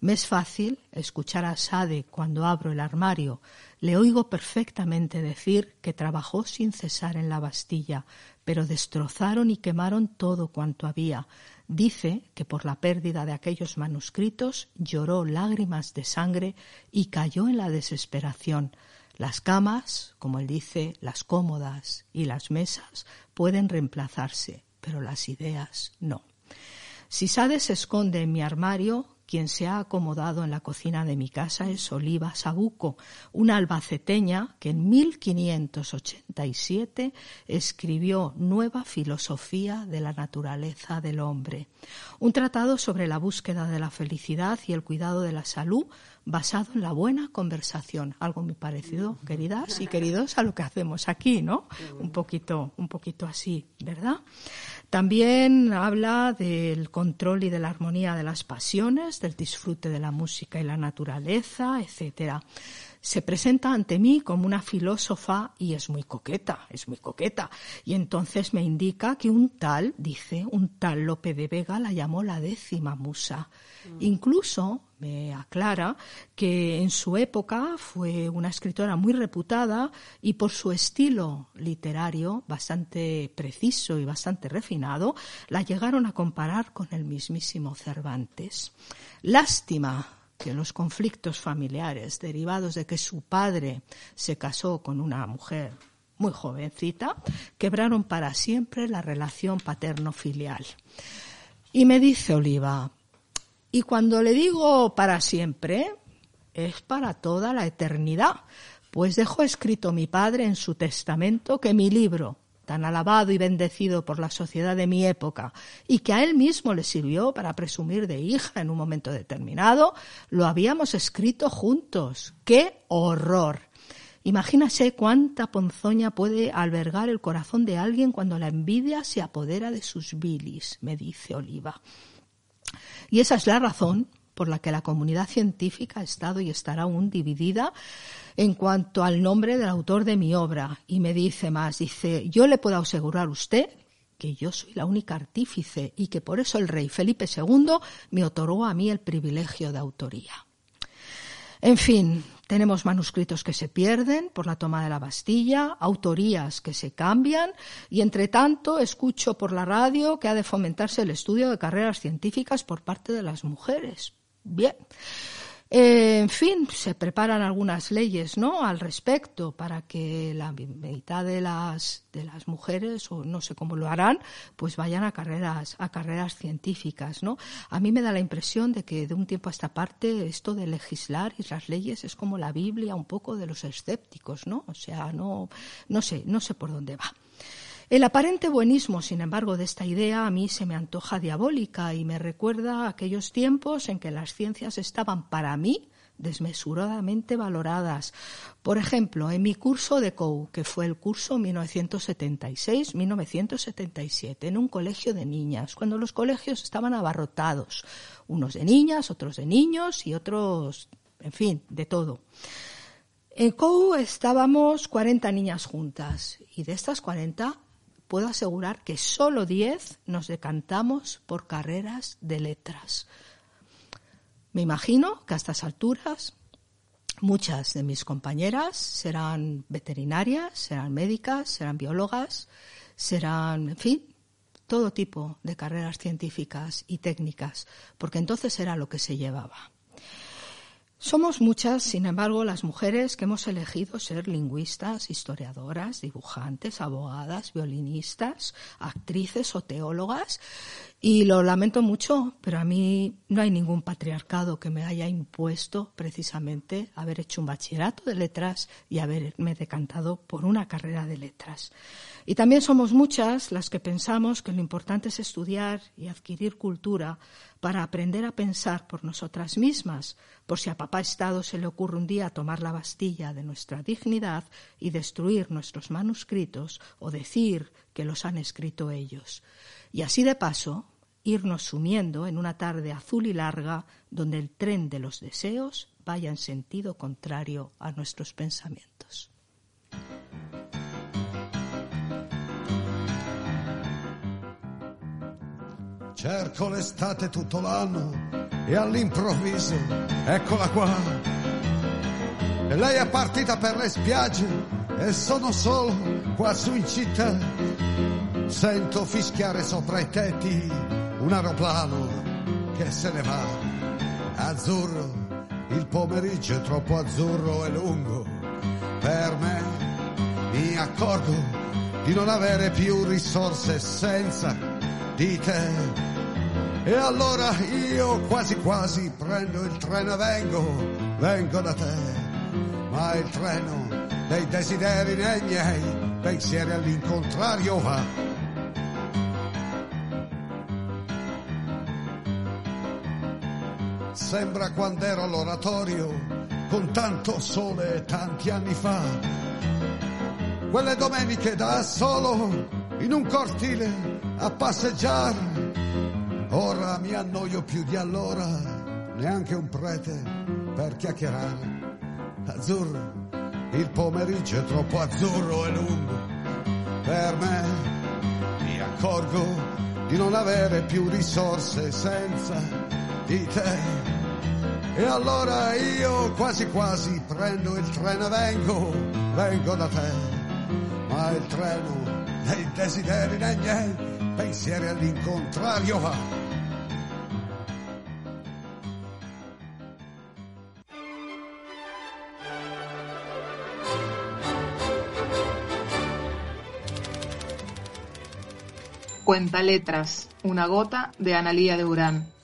Me 0.00 0.12
es 0.12 0.26
fácil 0.26 0.80
escuchar 0.90 1.44
a 1.44 1.56
Sade 1.56 2.04
cuando 2.10 2.44
abro 2.44 2.72
el 2.72 2.80
armario. 2.80 3.40
Le 3.78 3.96
oigo 3.96 4.28
perfectamente 4.28 5.22
decir 5.22 5.76
que 5.80 5.92
trabajó 5.92 6.44
sin 6.44 6.72
cesar 6.72 7.16
en 7.16 7.28
la 7.28 7.38
Bastilla, 7.38 8.06
pero 8.44 8.66
destrozaron 8.66 9.50
y 9.50 9.56
quemaron 9.56 10.08
todo 10.08 10.48
cuanto 10.48 10.86
había, 10.86 11.26
Dice 11.68 12.22
que 12.34 12.44
por 12.44 12.64
la 12.64 12.80
pérdida 12.80 13.26
de 13.26 13.32
aquellos 13.32 13.76
manuscritos 13.76 14.68
lloró 14.76 15.24
lágrimas 15.24 15.94
de 15.94 16.04
sangre 16.04 16.54
y 16.92 17.06
cayó 17.06 17.48
en 17.48 17.56
la 17.56 17.70
desesperación. 17.70 18.76
Las 19.16 19.40
camas, 19.40 20.14
como 20.18 20.38
él 20.38 20.46
dice, 20.46 20.94
las 21.00 21.24
cómodas 21.24 22.04
y 22.12 22.26
las 22.26 22.50
mesas 22.50 23.06
pueden 23.34 23.68
reemplazarse, 23.68 24.64
pero 24.80 25.00
las 25.00 25.28
ideas 25.28 25.92
no. 25.98 26.22
Si 27.08 27.26
Sade 27.28 27.58
se 27.60 27.72
esconde 27.72 28.22
en 28.22 28.32
mi 28.32 28.42
armario, 28.42 29.15
quien 29.26 29.48
se 29.48 29.66
ha 29.66 29.78
acomodado 29.78 30.44
en 30.44 30.50
la 30.50 30.60
cocina 30.60 31.04
de 31.04 31.16
mi 31.16 31.28
casa 31.28 31.68
es 31.68 31.92
Oliva 31.92 32.34
Sabuco, 32.34 32.96
una 33.32 33.56
albaceteña 33.56 34.56
que 34.58 34.70
en 34.70 34.88
1587 34.88 37.12
escribió 37.46 38.32
Nueva 38.36 38.84
Filosofía 38.84 39.84
de 39.86 40.00
la 40.00 40.12
Naturaleza 40.12 41.00
del 41.00 41.20
Hombre, 41.20 41.68
un 42.18 42.32
tratado 42.32 42.78
sobre 42.78 43.06
la 43.06 43.18
búsqueda 43.18 43.68
de 43.68 43.78
la 43.78 43.90
felicidad 43.90 44.58
y 44.66 44.72
el 44.72 44.82
cuidado 44.82 45.20
de 45.22 45.30
la 45.32 45.44
salud 45.44 45.86
basado 46.24 46.72
en 46.74 46.80
la 46.80 46.90
buena 46.92 47.28
conversación, 47.30 48.16
algo 48.18 48.42
muy 48.42 48.54
parecido, 48.54 49.20
queridas 49.24 49.80
y 49.80 49.86
queridos, 49.86 50.38
a 50.38 50.42
lo 50.42 50.54
que 50.54 50.64
hacemos 50.64 51.08
aquí, 51.08 51.40
¿no? 51.40 51.68
Un 52.00 52.10
poquito, 52.10 52.72
un 52.76 52.88
poquito 52.88 53.26
así, 53.26 53.68
¿verdad? 53.84 54.16
También 54.90 55.72
habla 55.72 56.32
del 56.32 56.90
control 56.90 57.44
y 57.44 57.50
de 57.50 57.58
la 57.58 57.70
armonía 57.70 58.14
de 58.14 58.22
las 58.22 58.44
pasiones, 58.44 59.20
del 59.20 59.34
disfrute 59.34 59.88
de 59.88 59.98
la 59.98 60.12
música 60.12 60.60
y 60.60 60.64
la 60.64 60.76
naturaleza, 60.76 61.80
etcétera. 61.80 62.42
Se 63.00 63.22
presenta 63.22 63.72
ante 63.72 63.98
mí 63.98 64.20
como 64.20 64.46
una 64.46 64.62
filósofa 64.62 65.54
y 65.58 65.74
es 65.74 65.90
muy 65.90 66.02
coqueta, 66.02 66.66
es 66.70 66.88
muy 66.88 66.96
coqueta. 66.98 67.50
Y 67.84 67.94
entonces 67.94 68.54
me 68.54 68.62
indica 68.62 69.16
que 69.16 69.30
un 69.30 69.50
tal, 69.50 69.94
dice, 69.98 70.46
un 70.50 70.78
tal 70.78 71.02
Lope 71.02 71.34
de 71.34 71.48
Vega 71.48 71.78
la 71.78 71.92
llamó 71.92 72.22
la 72.22 72.40
décima 72.40 72.94
musa. 72.94 73.48
Incluso 74.00 74.82
me 74.98 75.34
aclara 75.34 75.96
que 76.34 76.80
en 76.80 76.90
su 76.90 77.16
época 77.16 77.76
fue 77.76 78.28
una 78.28 78.48
escritora 78.48 78.96
muy 78.96 79.12
reputada 79.12 79.90
y 80.22 80.34
por 80.34 80.50
su 80.50 80.72
estilo 80.72 81.50
literario 81.54 82.44
bastante 82.46 83.32
preciso 83.34 83.98
y 83.98 84.04
bastante 84.04 84.48
refinado, 84.48 85.14
la 85.48 85.62
llegaron 85.62 86.06
a 86.06 86.12
comparar 86.12 86.72
con 86.72 86.88
el 86.90 87.04
mismísimo 87.04 87.74
Cervantes. 87.74 88.72
Lástima 89.22 90.08
que 90.38 90.54
los 90.54 90.72
conflictos 90.72 91.40
familiares 91.40 92.18
derivados 92.18 92.74
de 92.74 92.86
que 92.86 92.98
su 92.98 93.22
padre 93.22 93.82
se 94.14 94.36
casó 94.36 94.82
con 94.82 95.00
una 95.00 95.26
mujer 95.26 95.72
muy 96.18 96.32
jovencita 96.32 97.16
quebraron 97.58 98.04
para 98.04 98.32
siempre 98.34 98.88
la 98.88 99.02
relación 99.02 99.58
paterno-filial. 99.60 100.64
Y 101.72 101.84
me 101.84 102.00
dice 102.00 102.34
Oliva, 102.34 102.90
y 103.76 103.82
cuando 103.82 104.22
le 104.22 104.32
digo 104.32 104.94
para 104.94 105.20
siempre, 105.20 105.94
es 106.54 106.80
para 106.80 107.12
toda 107.12 107.52
la 107.52 107.66
eternidad, 107.66 108.36
pues 108.90 109.16
dejó 109.16 109.42
escrito 109.42 109.92
mi 109.92 110.06
padre 110.06 110.46
en 110.46 110.56
su 110.56 110.76
testamento 110.76 111.60
que 111.60 111.74
mi 111.74 111.90
libro, 111.90 112.38
tan 112.64 112.86
alabado 112.86 113.32
y 113.32 113.38
bendecido 113.38 114.02
por 114.02 114.18
la 114.18 114.30
sociedad 114.30 114.76
de 114.76 114.86
mi 114.86 115.04
época, 115.04 115.52
y 115.86 115.98
que 115.98 116.14
a 116.14 116.24
él 116.24 116.34
mismo 116.34 116.72
le 116.72 116.84
sirvió 116.84 117.34
para 117.34 117.54
presumir 117.54 118.06
de 118.06 118.18
hija 118.18 118.62
en 118.62 118.70
un 118.70 118.78
momento 118.78 119.12
determinado, 119.12 119.92
lo 120.30 120.46
habíamos 120.46 120.94
escrito 120.94 121.50
juntos. 121.50 122.32
¡Qué 122.44 122.80
horror! 122.88 123.60
Imagínase 124.24 124.94
cuánta 124.94 125.48
ponzoña 125.52 126.12
puede 126.12 126.50
albergar 126.50 127.10
el 127.10 127.20
corazón 127.20 127.66
de 127.66 127.76
alguien 127.76 128.10
cuando 128.10 128.38
la 128.38 128.48
envidia 128.48 129.04
se 129.04 129.20
apodera 129.20 129.70
de 129.70 129.82
sus 129.82 130.18
bilis, 130.18 130.78
me 130.80 130.96
dice 130.96 131.34
Oliva. 131.34 131.82
Y 133.10 133.20
esa 133.20 133.36
es 133.36 133.46
la 133.46 133.58
razón 133.58 134.08
por 134.34 134.48
la 134.48 134.58
que 134.58 134.70
la 134.70 134.82
comunidad 134.82 135.26
científica 135.26 136.00
ha 136.00 136.02
estado 136.04 136.40
y 136.40 136.50
estará 136.50 136.82
aún 136.82 137.08
dividida 137.08 137.72
en 138.36 138.54
cuanto 138.54 139.02
al 139.02 139.22
nombre 139.22 139.56
del 139.56 139.68
autor 139.68 140.04
de 140.04 140.16
mi 140.16 140.34
obra. 140.34 140.80
Y 140.86 141.00
me 141.00 141.14
dice 141.14 141.50
más, 141.50 141.78
dice, 141.78 142.28
yo 142.28 142.46
le 142.46 142.58
puedo 142.58 142.76
asegurar 142.76 143.28
a 143.28 143.30
usted 143.30 143.70
que 144.18 144.34
yo 144.34 144.52
soy 144.52 144.72
la 144.74 144.84
única 144.84 145.14
artífice 145.14 145.92
y 145.96 146.08
que 146.08 146.20
por 146.20 146.40
eso 146.40 146.58
el 146.58 146.68
rey 146.68 146.88
Felipe 146.88 147.26
II 147.34 147.78
me 148.10 148.24
otorgó 148.24 148.64
a 148.64 148.74
mí 148.74 148.90
el 148.90 149.00
privilegio 149.00 149.72
de 149.72 149.78
autoría. 149.78 150.46
En 151.60 151.76
fin, 151.76 152.22
tenemos 152.46 152.84
manuscritos 152.84 153.42
que 153.42 153.52
se 153.52 153.68
pierden 153.68 154.30
por 154.32 154.46
la 154.46 154.56
toma 154.56 154.82
de 154.82 154.90
la 154.90 154.98
Bastilla, 154.98 155.76
autorías 155.80 156.60
que 156.60 156.74
se 156.74 156.92
cambian 156.92 157.50
y, 157.90 158.00
entre 158.00 158.28
tanto, 158.28 158.78
escucho 158.78 159.36
por 159.36 159.52
la 159.52 159.64
radio 159.64 160.18
que 160.18 160.28
ha 160.28 160.34
de 160.34 160.44
fomentarse 160.44 161.02
el 161.02 161.10
estudio 161.10 161.50
de 161.50 161.58
carreras 161.58 162.00
científicas 162.00 162.64
por 162.64 162.82
parte 162.82 163.12
de 163.12 163.22
las 163.22 163.44
mujeres. 163.44 164.14
Bien. 164.44 164.76
Eh, 165.68 166.20
en 166.20 166.28
fin, 166.28 166.68
se 166.72 166.94
preparan 166.94 167.42
algunas 167.42 167.90
leyes, 167.90 168.36
¿no? 168.38 168.64
Al 168.64 168.78
respecto 168.78 169.50
para 169.50 169.82
que 169.82 170.32
la 170.32 170.52
mitad 170.52 171.24
de 171.24 171.40
las 171.40 172.04
de 172.12 172.22
las 172.22 172.46
mujeres 172.46 173.10
o 173.10 173.24
no 173.24 173.40
sé 173.40 173.56
cómo 173.56 173.74
lo 173.74 173.88
harán, 173.88 174.20
pues 174.54 174.76
vayan 174.76 175.02
a 175.02 175.10
carreras 175.10 175.74
a 175.78 175.88
carreras 175.90 176.36
científicas, 176.36 177.24
¿no? 177.24 177.36
A 177.68 177.80
mí 177.80 177.90
me 177.90 178.02
da 178.02 178.12
la 178.12 178.20
impresión 178.20 178.72
de 178.72 178.84
que 178.84 179.08
de 179.08 179.14
un 179.14 179.26
tiempo 179.26 179.48
a 179.48 179.52
esta 179.52 179.74
parte 179.74 180.26
esto 180.26 180.54
de 180.54 180.68
legislar 180.68 181.34
y 181.36 181.44
las 181.50 181.68
leyes 181.68 182.04
es 182.04 182.14
como 182.14 182.38
la 182.38 182.52
Biblia 182.52 182.94
un 182.94 183.04
poco 183.04 183.36
de 183.36 183.46
los 183.46 183.64
escépticos, 183.64 184.46
¿no? 184.46 184.64
O 184.68 184.74
sea, 184.74 185.12
no 185.12 185.48
no 185.88 186.00
sé, 186.00 186.22
no 186.26 186.40
sé 186.40 186.54
por 186.54 186.70
dónde 186.70 186.96
va. 186.96 187.12
El 187.88 188.02
aparente 188.02 188.48
buenismo, 188.48 189.00
sin 189.00 189.20
embargo, 189.20 189.56
de 189.56 189.62
esta 189.62 189.86
idea 189.86 190.26
a 190.26 190.30
mí 190.32 190.48
se 190.48 190.66
me 190.66 190.74
antoja 190.74 191.20
diabólica 191.20 191.94
y 191.94 192.04
me 192.04 192.18
recuerda 192.18 192.88
aquellos 192.88 193.30
tiempos 193.30 193.88
en 193.88 194.00
que 194.00 194.10
las 194.10 194.34
ciencias 194.34 194.76
estaban 194.76 195.30
para 195.30 195.56
mí 195.56 195.88
desmesuradamente 196.18 197.36
valoradas. 197.36 198.12
Por 198.64 198.78
ejemplo, 198.78 199.30
en 199.30 199.42
mi 199.42 199.54
curso 199.54 200.00
de 200.00 200.14
COU, 200.14 200.48
que 200.50 200.64
fue 200.64 200.86
el 200.86 200.96
curso 200.96 201.38
1976-1977, 201.38 204.36
en 204.40 204.58
un 204.58 204.66
colegio 204.66 205.14
de 205.14 205.24
niñas, 205.24 205.76
cuando 205.76 205.96
los 205.96 206.12
colegios 206.12 206.64
estaban 206.64 206.92
abarrotados, 206.92 207.84
unos 208.26 208.54
de 208.54 208.64
niñas, 208.64 209.12
otros 209.12 209.36
de 209.36 209.46
niños 209.46 210.08
y 210.08 210.14
otros, 210.14 210.88
en 211.20 211.30
fin, 211.30 211.62
de 211.68 211.86
todo. 211.86 212.18
En 213.30 213.52
COU 213.52 213.94
estábamos 213.94 214.88
40 214.88 215.30
niñas 215.30 215.66
juntas 215.66 216.40
y 216.56 216.64
de 216.64 216.72
estas 216.72 217.00
40 217.00 217.60
puedo 218.08 218.28
asegurar 218.28 218.82
que 218.84 218.96
solo 218.96 219.46
10 219.46 220.00
nos 220.06 220.28
decantamos 220.28 221.20
por 221.26 221.46
carreras 221.46 222.18
de 222.20 222.40
letras. 222.40 223.06
Me 224.52 224.62
imagino 224.62 225.24
que 225.26 225.34
a 225.34 225.36
estas 225.36 225.64
alturas 225.64 226.34
muchas 227.20 227.74
de 227.74 227.82
mis 227.82 228.04
compañeras 228.04 228.76
serán 228.76 229.64
veterinarias, 229.68 230.58
serán 230.58 230.92
médicas, 230.92 231.50
serán 231.50 231.78
biólogas, 231.78 232.48
serán, 232.94 233.70
en 233.70 233.76
fin, 233.76 234.14
todo 234.66 234.92
tipo 234.92 235.38
de 235.42 235.56
carreras 235.56 235.98
científicas 235.98 236.84
y 236.86 236.98
técnicas, 236.98 237.66
porque 237.98 238.18
entonces 238.18 238.58
era 238.60 238.76
lo 238.76 238.88
que 238.88 238.98
se 238.98 239.16
llevaba. 239.16 239.72
Somos 240.98 241.42
muchas, 241.42 241.82
sin 241.82 242.06
embargo, 242.06 242.42
las 242.42 242.64
mujeres 242.64 243.18
que 243.18 243.26
hemos 243.26 243.46
elegido 243.46 243.98
ser 243.98 244.28
lingüistas, 244.28 245.10
historiadoras, 245.10 246.00
dibujantes, 246.00 246.80
abogadas, 246.80 247.52
violinistas, 247.52 248.54
actrices 248.78 249.54
o 249.54 249.60
teólogas. 249.60 250.40
Y 251.08 251.24
lo 251.24 251.44
lamento 251.44 251.82
mucho, 251.82 252.34
pero 252.40 252.58
a 252.58 252.64
mí 252.64 253.20
no 253.28 253.40
hay 253.40 253.48
ningún 253.48 253.80
patriarcado 253.80 254.58
que 254.58 254.70
me 254.70 254.82
haya 254.82 255.06
impuesto 255.06 255.92
precisamente 255.94 256.90
haber 256.96 257.20
hecho 257.20 257.40
un 257.40 257.46
bachillerato 257.46 258.02
de 258.02 258.16
letras 258.16 258.68
y 258.88 258.98
haberme 258.98 259.54
decantado 259.54 260.16
por 260.16 260.44
una 260.44 260.66
carrera 260.66 261.06
de 261.06 261.16
letras. 261.16 261.70
Y 262.24 262.34
también 262.34 262.60
somos 262.60 262.92
muchas 262.92 263.52
las 263.52 263.70
que 263.70 263.78
pensamos 263.78 264.42
que 264.42 264.50
lo 264.50 264.58
importante 264.58 265.10
es 265.10 265.20
estudiar 265.20 265.80
y 265.96 266.08
adquirir 266.08 266.58
cultura 266.58 267.20
para 267.60 267.84
aprender 267.84 268.24
a 268.24 268.32
pensar 268.32 268.88
por 268.88 269.04
nosotras 269.04 269.58
mismas, 269.58 270.16
por 270.44 270.58
si 270.58 270.70
a 270.70 270.76
papá 270.76 270.98
Estado 270.98 271.44
se 271.44 271.58
le 271.58 271.68
ocurre 271.68 271.98
un 271.98 272.08
día 272.08 272.30
tomar 272.30 272.62
la 272.62 272.72
Bastilla 272.72 273.32
de 273.32 273.44
nuestra 273.44 273.80
dignidad 273.80 274.42
y 274.80 274.90
destruir 274.90 275.52
nuestros 275.52 275.92
manuscritos 275.92 276.80
o 276.98 277.12
decir 277.12 277.72
que 277.92 278.04
los 278.04 278.24
han 278.24 278.38
escrito 278.38 278.90
ellos. 278.90 279.44
Y 279.92 280.02
así 280.02 280.24
de 280.24 280.34
paso, 280.34 280.86
irnos 281.26 281.64
sumiendo 281.64 282.28
en 282.28 282.38
una 282.38 282.56
tarde 282.56 282.92
azul 282.92 283.26
y 283.26 283.32
larga 283.32 283.84
donde 284.10 284.38
el 284.38 284.48
tren 284.48 284.88
de 284.88 285.00
los 285.00 285.18
deseos 285.20 285.88
vaya 286.04 286.30
en 286.30 286.36
sentido 286.36 286.94
contrario 286.94 287.72
a 287.80 287.90
nuestros 287.90 288.32
pensamientos. 288.32 289.30
Cerco 296.14 296.68
l'estate 296.70 297.28
tutto 297.28 297.60
l'anno 297.60 298.12
e 298.66 298.76
all'improvviso 298.76 299.74
eccola 300.26 300.70
qua. 300.70 300.94
E 302.68 302.76
lei 302.76 302.96
è 302.96 303.08
partita 303.08 303.56
per 303.56 303.76
le 303.76 303.88
spiagge 303.88 304.46
e 304.98 305.12
sono 305.12 305.50
solo 305.50 305.92
qua 306.36 306.54
su 306.54 306.72
in 306.74 306.86
città. 306.86 307.36
Sento 308.46 309.04
fischiare 309.04 309.62
sopra 309.64 309.98
i 309.98 310.08
tetti 310.08 311.05
un 311.26 311.32
aeroplano 311.32 312.08
che 312.76 312.88
se 312.92 313.10
ne 313.10 313.20
va. 313.22 313.44
Azzurro, 314.36 315.12
il 315.70 315.84
pomeriggio 315.86 316.54
è 316.54 316.60
troppo 316.60 316.98
azzurro 316.98 317.64
e 317.64 317.70
lungo 317.70 318.24
per 319.00 319.36
me. 319.40 319.62
Mi 320.52 320.76
accorgo 320.76 321.34
di 322.04 322.14
non 322.14 322.28
avere 322.28 322.70
più 322.70 323.02
risorse 323.04 323.80
senza 323.80 324.56
di 325.16 325.36
te. 325.38 326.04
E 326.84 326.94
allora 326.94 327.50
io 327.58 328.20
quasi 328.28 328.54
quasi 328.58 329.10
prendo 329.18 329.62
il 329.62 329.76
treno 329.78 330.14
e 330.14 330.16
vengo, 330.16 330.90
vengo 331.18 331.60
da 331.60 331.74
te. 331.74 331.94
Ma 332.90 333.14
il 333.14 333.28
treno 333.30 334.06
dei 334.28 334.46
desideri 334.46 335.16
nei 335.16 335.42
miei 335.42 336.18
pensieri 336.20 336.70
all'incontrario 336.70 337.80
va. 337.80 338.25
Sembra 344.26 344.72
quando 344.72 345.04
ero 345.04 345.22
all'oratorio 345.22 346.08
con 346.68 346.90
tanto 346.90 347.38
sole 347.38 348.04
tanti 348.06 348.50
anni 348.50 348.74
fa. 348.74 349.00
Quelle 350.68 350.96
domeniche 350.96 351.54
da 351.54 351.80
solo 351.84 352.66
in 352.98 353.12
un 353.12 353.24
cortile 353.24 353.88
a 354.38 354.50
passeggiare. 354.50 356.48
Ora 356.50 356.98
mi 356.98 357.14
annoio 357.14 357.62
più 357.62 357.84
di 357.84 357.94
allora, 357.94 358.44
neanche 359.14 359.54
un 359.54 359.68
prete 359.68 360.20
per 360.74 360.96
chiacchierare. 360.96 361.98
Azzurro, 362.46 363.28
il 363.74 363.88
pomeriggio 363.90 364.58
è 364.58 364.64
troppo 364.64 364.98
azzurro 364.98 365.66
e 365.66 365.70
lungo. 365.70 366.14
Per 367.04 367.36
me 367.36 367.64
mi 368.64 368.80
accorgo 368.80 369.44
di 370.08 370.16
non 370.16 370.34
avere 370.34 370.82
più 370.82 371.08
risorse 371.08 371.92
senza 371.92 372.60
di 373.24 373.46
te. 373.46 374.15
E 374.98 375.04
allora 375.04 375.74
io 375.74 376.32
quasi 376.32 376.66
quasi 376.68 377.20
prendo 377.28 377.76
il 377.76 377.86
treno 377.90 378.26
e 378.26 378.30
vengo, 378.30 378.90
vengo 379.34 379.74
da 379.74 379.88
te. 379.88 380.10
Ma 381.08 381.30
il 381.32 381.46
treno 381.48 382.24
dei 382.44 382.66
desideri 382.72 383.36
dei 383.36 383.56
miei 383.58 383.94
pensieri 384.36 384.86
all'incontrario 384.86 386.00
va. 386.00 386.14
Cuenta 399.24 399.60
letras, 399.60 400.28
una 400.44 400.66
gota 400.66 401.10
de 401.18 401.34
Analía 401.34 401.76
de 401.76 401.84
Urán. 401.84 402.35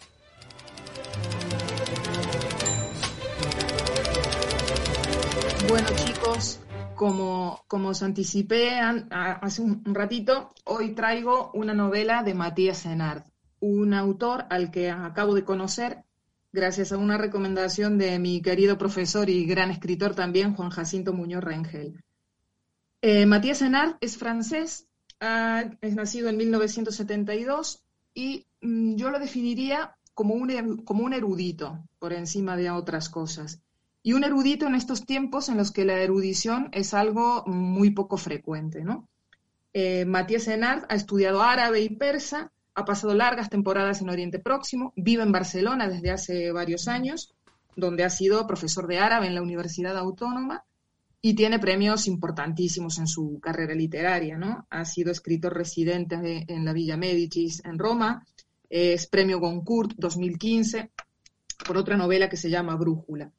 Bueno 5.73 5.89
chicos, 6.05 6.61
como, 6.95 7.65
como 7.67 7.89
os 7.89 8.03
anticipé 8.03 8.79
hace 8.79 9.63
un 9.63 9.83
ratito, 9.95 10.53
hoy 10.65 10.95
traigo 10.95 11.51
una 11.55 11.73
novela 11.73 12.23
de 12.23 12.35
Matías 12.35 12.77
Senard, 12.77 13.23
un 13.59 13.95
autor 13.95 14.45
al 14.51 14.71
que 14.71 14.91
acabo 14.91 15.35
de 15.35 15.45
conocer 15.45 16.05
gracias 16.53 16.93
a 16.93 16.99
una 16.99 17.17
recomendación 17.17 17.97
de 17.97 18.19
mi 18.19 18.43
querido 18.43 18.77
profesor 18.77 19.31
y 19.31 19.47
gran 19.47 19.71
escritor 19.71 20.15
también, 20.15 20.55
Juan 20.55 20.69
Jacinto 20.69 21.15
Muñoz 21.15 21.43
Rengel. 21.43 22.05
Eh, 23.01 23.25
Matías 23.25 23.57
Senard 23.57 23.97
es 24.03 24.19
francés, 24.19 24.89
es 25.81 25.95
nacido 25.95 26.29
en 26.29 26.37
1972 26.37 27.83
y 28.13 28.47
mm, 28.61 28.97
yo 28.97 29.11
lo 29.11 29.19
definiría 29.19 29.97
como 30.13 30.35
un, 30.35 30.85
como 30.85 31.03
un 31.03 31.15
erudito 31.15 31.83
por 31.99 32.13
encima 32.13 32.59
de 32.59 32.71
otras 32.71 33.09
cosas. 33.09 33.63
Y 34.03 34.15
un 34.15 34.25
erudito 34.25 34.67
en 34.67 34.75
estos 34.75 35.07
tiempos 35.07 35.49
en 35.49 35.57
los 35.57 35.71
que 35.71 35.85
la 35.85 36.01
erudición 36.01 36.69
es 36.73 36.93
algo 36.93 37.45
muy 37.47 37.91
poco 37.91 38.17
frecuente, 38.17 38.83
¿no? 38.83 39.09
Eh, 39.73 40.05
Matías 40.05 40.45
Senard 40.45 40.85
ha 40.89 40.95
estudiado 40.95 41.43
árabe 41.43 41.81
y 41.81 41.89
persa, 41.91 42.51
ha 42.75 42.85
pasado 42.85 43.15
largas 43.15 43.49
temporadas 43.49 44.01
en 44.03 44.11
Oriente 44.11 44.39
Próximo, 44.39 44.93
vive 44.97 45.23
en 45.23 45.33
Barcelona 45.33 45.89
desde 45.89 46.11
hace 46.11 46.53
varios 46.53 46.89
años, 46.89 47.33
donde 47.77 48.05
ha 48.05 48.11
sido 48.11 48.47
profesor 48.47 48.87
de 48.87 48.99
árabe 48.99 49.29
en 49.29 49.35
la 49.35 49.43
Universidad 49.43 49.97
Autónoma 49.97 50.65
y 51.23 51.35
tiene 51.35 51.59
premios 51.61 52.07
importantísimos 52.09 52.99
en 52.99 53.07
su 53.07 53.39
carrera 53.41 53.75
literaria, 53.75 54.37
¿no? 54.37 54.67
Ha 54.69 54.85
sido 54.85 55.13
escritor 55.13 55.55
residente 55.55 56.17
de- 56.19 56.45
en 56.49 56.65
la 56.65 56.73
Villa 56.73 56.97
Médicis 56.97 57.65
en 57.65 57.79
Roma, 57.79 58.27
es 58.69 59.07
premio 59.07 59.39
Goncourt 59.39 59.93
2015 59.97 60.91
por 61.67 61.77
otra 61.77 61.97
novela 61.97 62.29
que 62.29 62.37
se 62.37 62.51
llama 62.51 62.75
Brújula. 62.75 63.31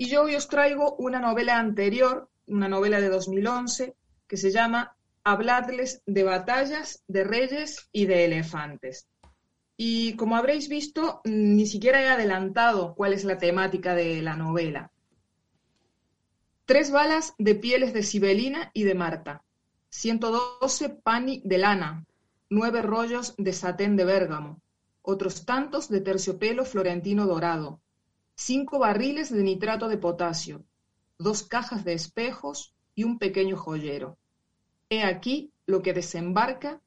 Y 0.00 0.08
yo 0.08 0.22
hoy 0.22 0.36
os 0.36 0.46
traigo 0.46 0.94
una 0.94 1.18
novela 1.18 1.58
anterior, 1.58 2.30
una 2.46 2.68
novela 2.68 3.00
de 3.00 3.08
2011, 3.08 3.96
que 4.28 4.36
se 4.36 4.52
llama 4.52 4.96
Habladles 5.24 6.02
de 6.06 6.22
batallas, 6.22 7.02
de 7.08 7.24
reyes 7.24 7.88
y 7.90 8.06
de 8.06 8.24
elefantes. 8.24 9.08
Y 9.76 10.14
como 10.14 10.36
habréis 10.36 10.68
visto, 10.68 11.20
ni 11.24 11.66
siquiera 11.66 12.00
he 12.00 12.08
adelantado 12.08 12.94
cuál 12.94 13.12
es 13.12 13.24
la 13.24 13.38
temática 13.38 13.96
de 13.96 14.22
la 14.22 14.36
novela. 14.36 14.92
Tres 16.64 16.92
balas 16.92 17.34
de 17.36 17.56
pieles 17.56 17.92
de 17.92 18.04
Sibelina 18.04 18.70
y 18.74 18.84
de 18.84 18.94
Marta, 18.94 19.42
112 19.88 20.90
pani 20.90 21.42
de 21.44 21.58
lana, 21.58 22.06
nueve 22.48 22.82
rollos 22.82 23.34
de 23.36 23.52
satén 23.52 23.96
de 23.96 24.04
Bérgamo, 24.04 24.60
otros 25.02 25.44
tantos 25.44 25.88
de 25.88 26.00
terciopelo 26.02 26.64
florentino 26.64 27.26
dorado, 27.26 27.80
cinco 28.38 28.78
barriles 28.78 29.32
de 29.32 29.42
nitrato 29.42 29.88
de 29.88 29.98
potasio, 29.98 30.64
dos 31.18 31.42
cajas 31.42 31.84
de 31.84 31.92
espejos 31.92 32.72
y 32.94 33.02
un 33.02 33.18
pequeño 33.18 33.56
joyero. 33.56 34.16
He 34.88 35.02
aquí 35.02 35.50
lo 35.66 35.82
que 35.82 35.92
desembarca 35.92 36.80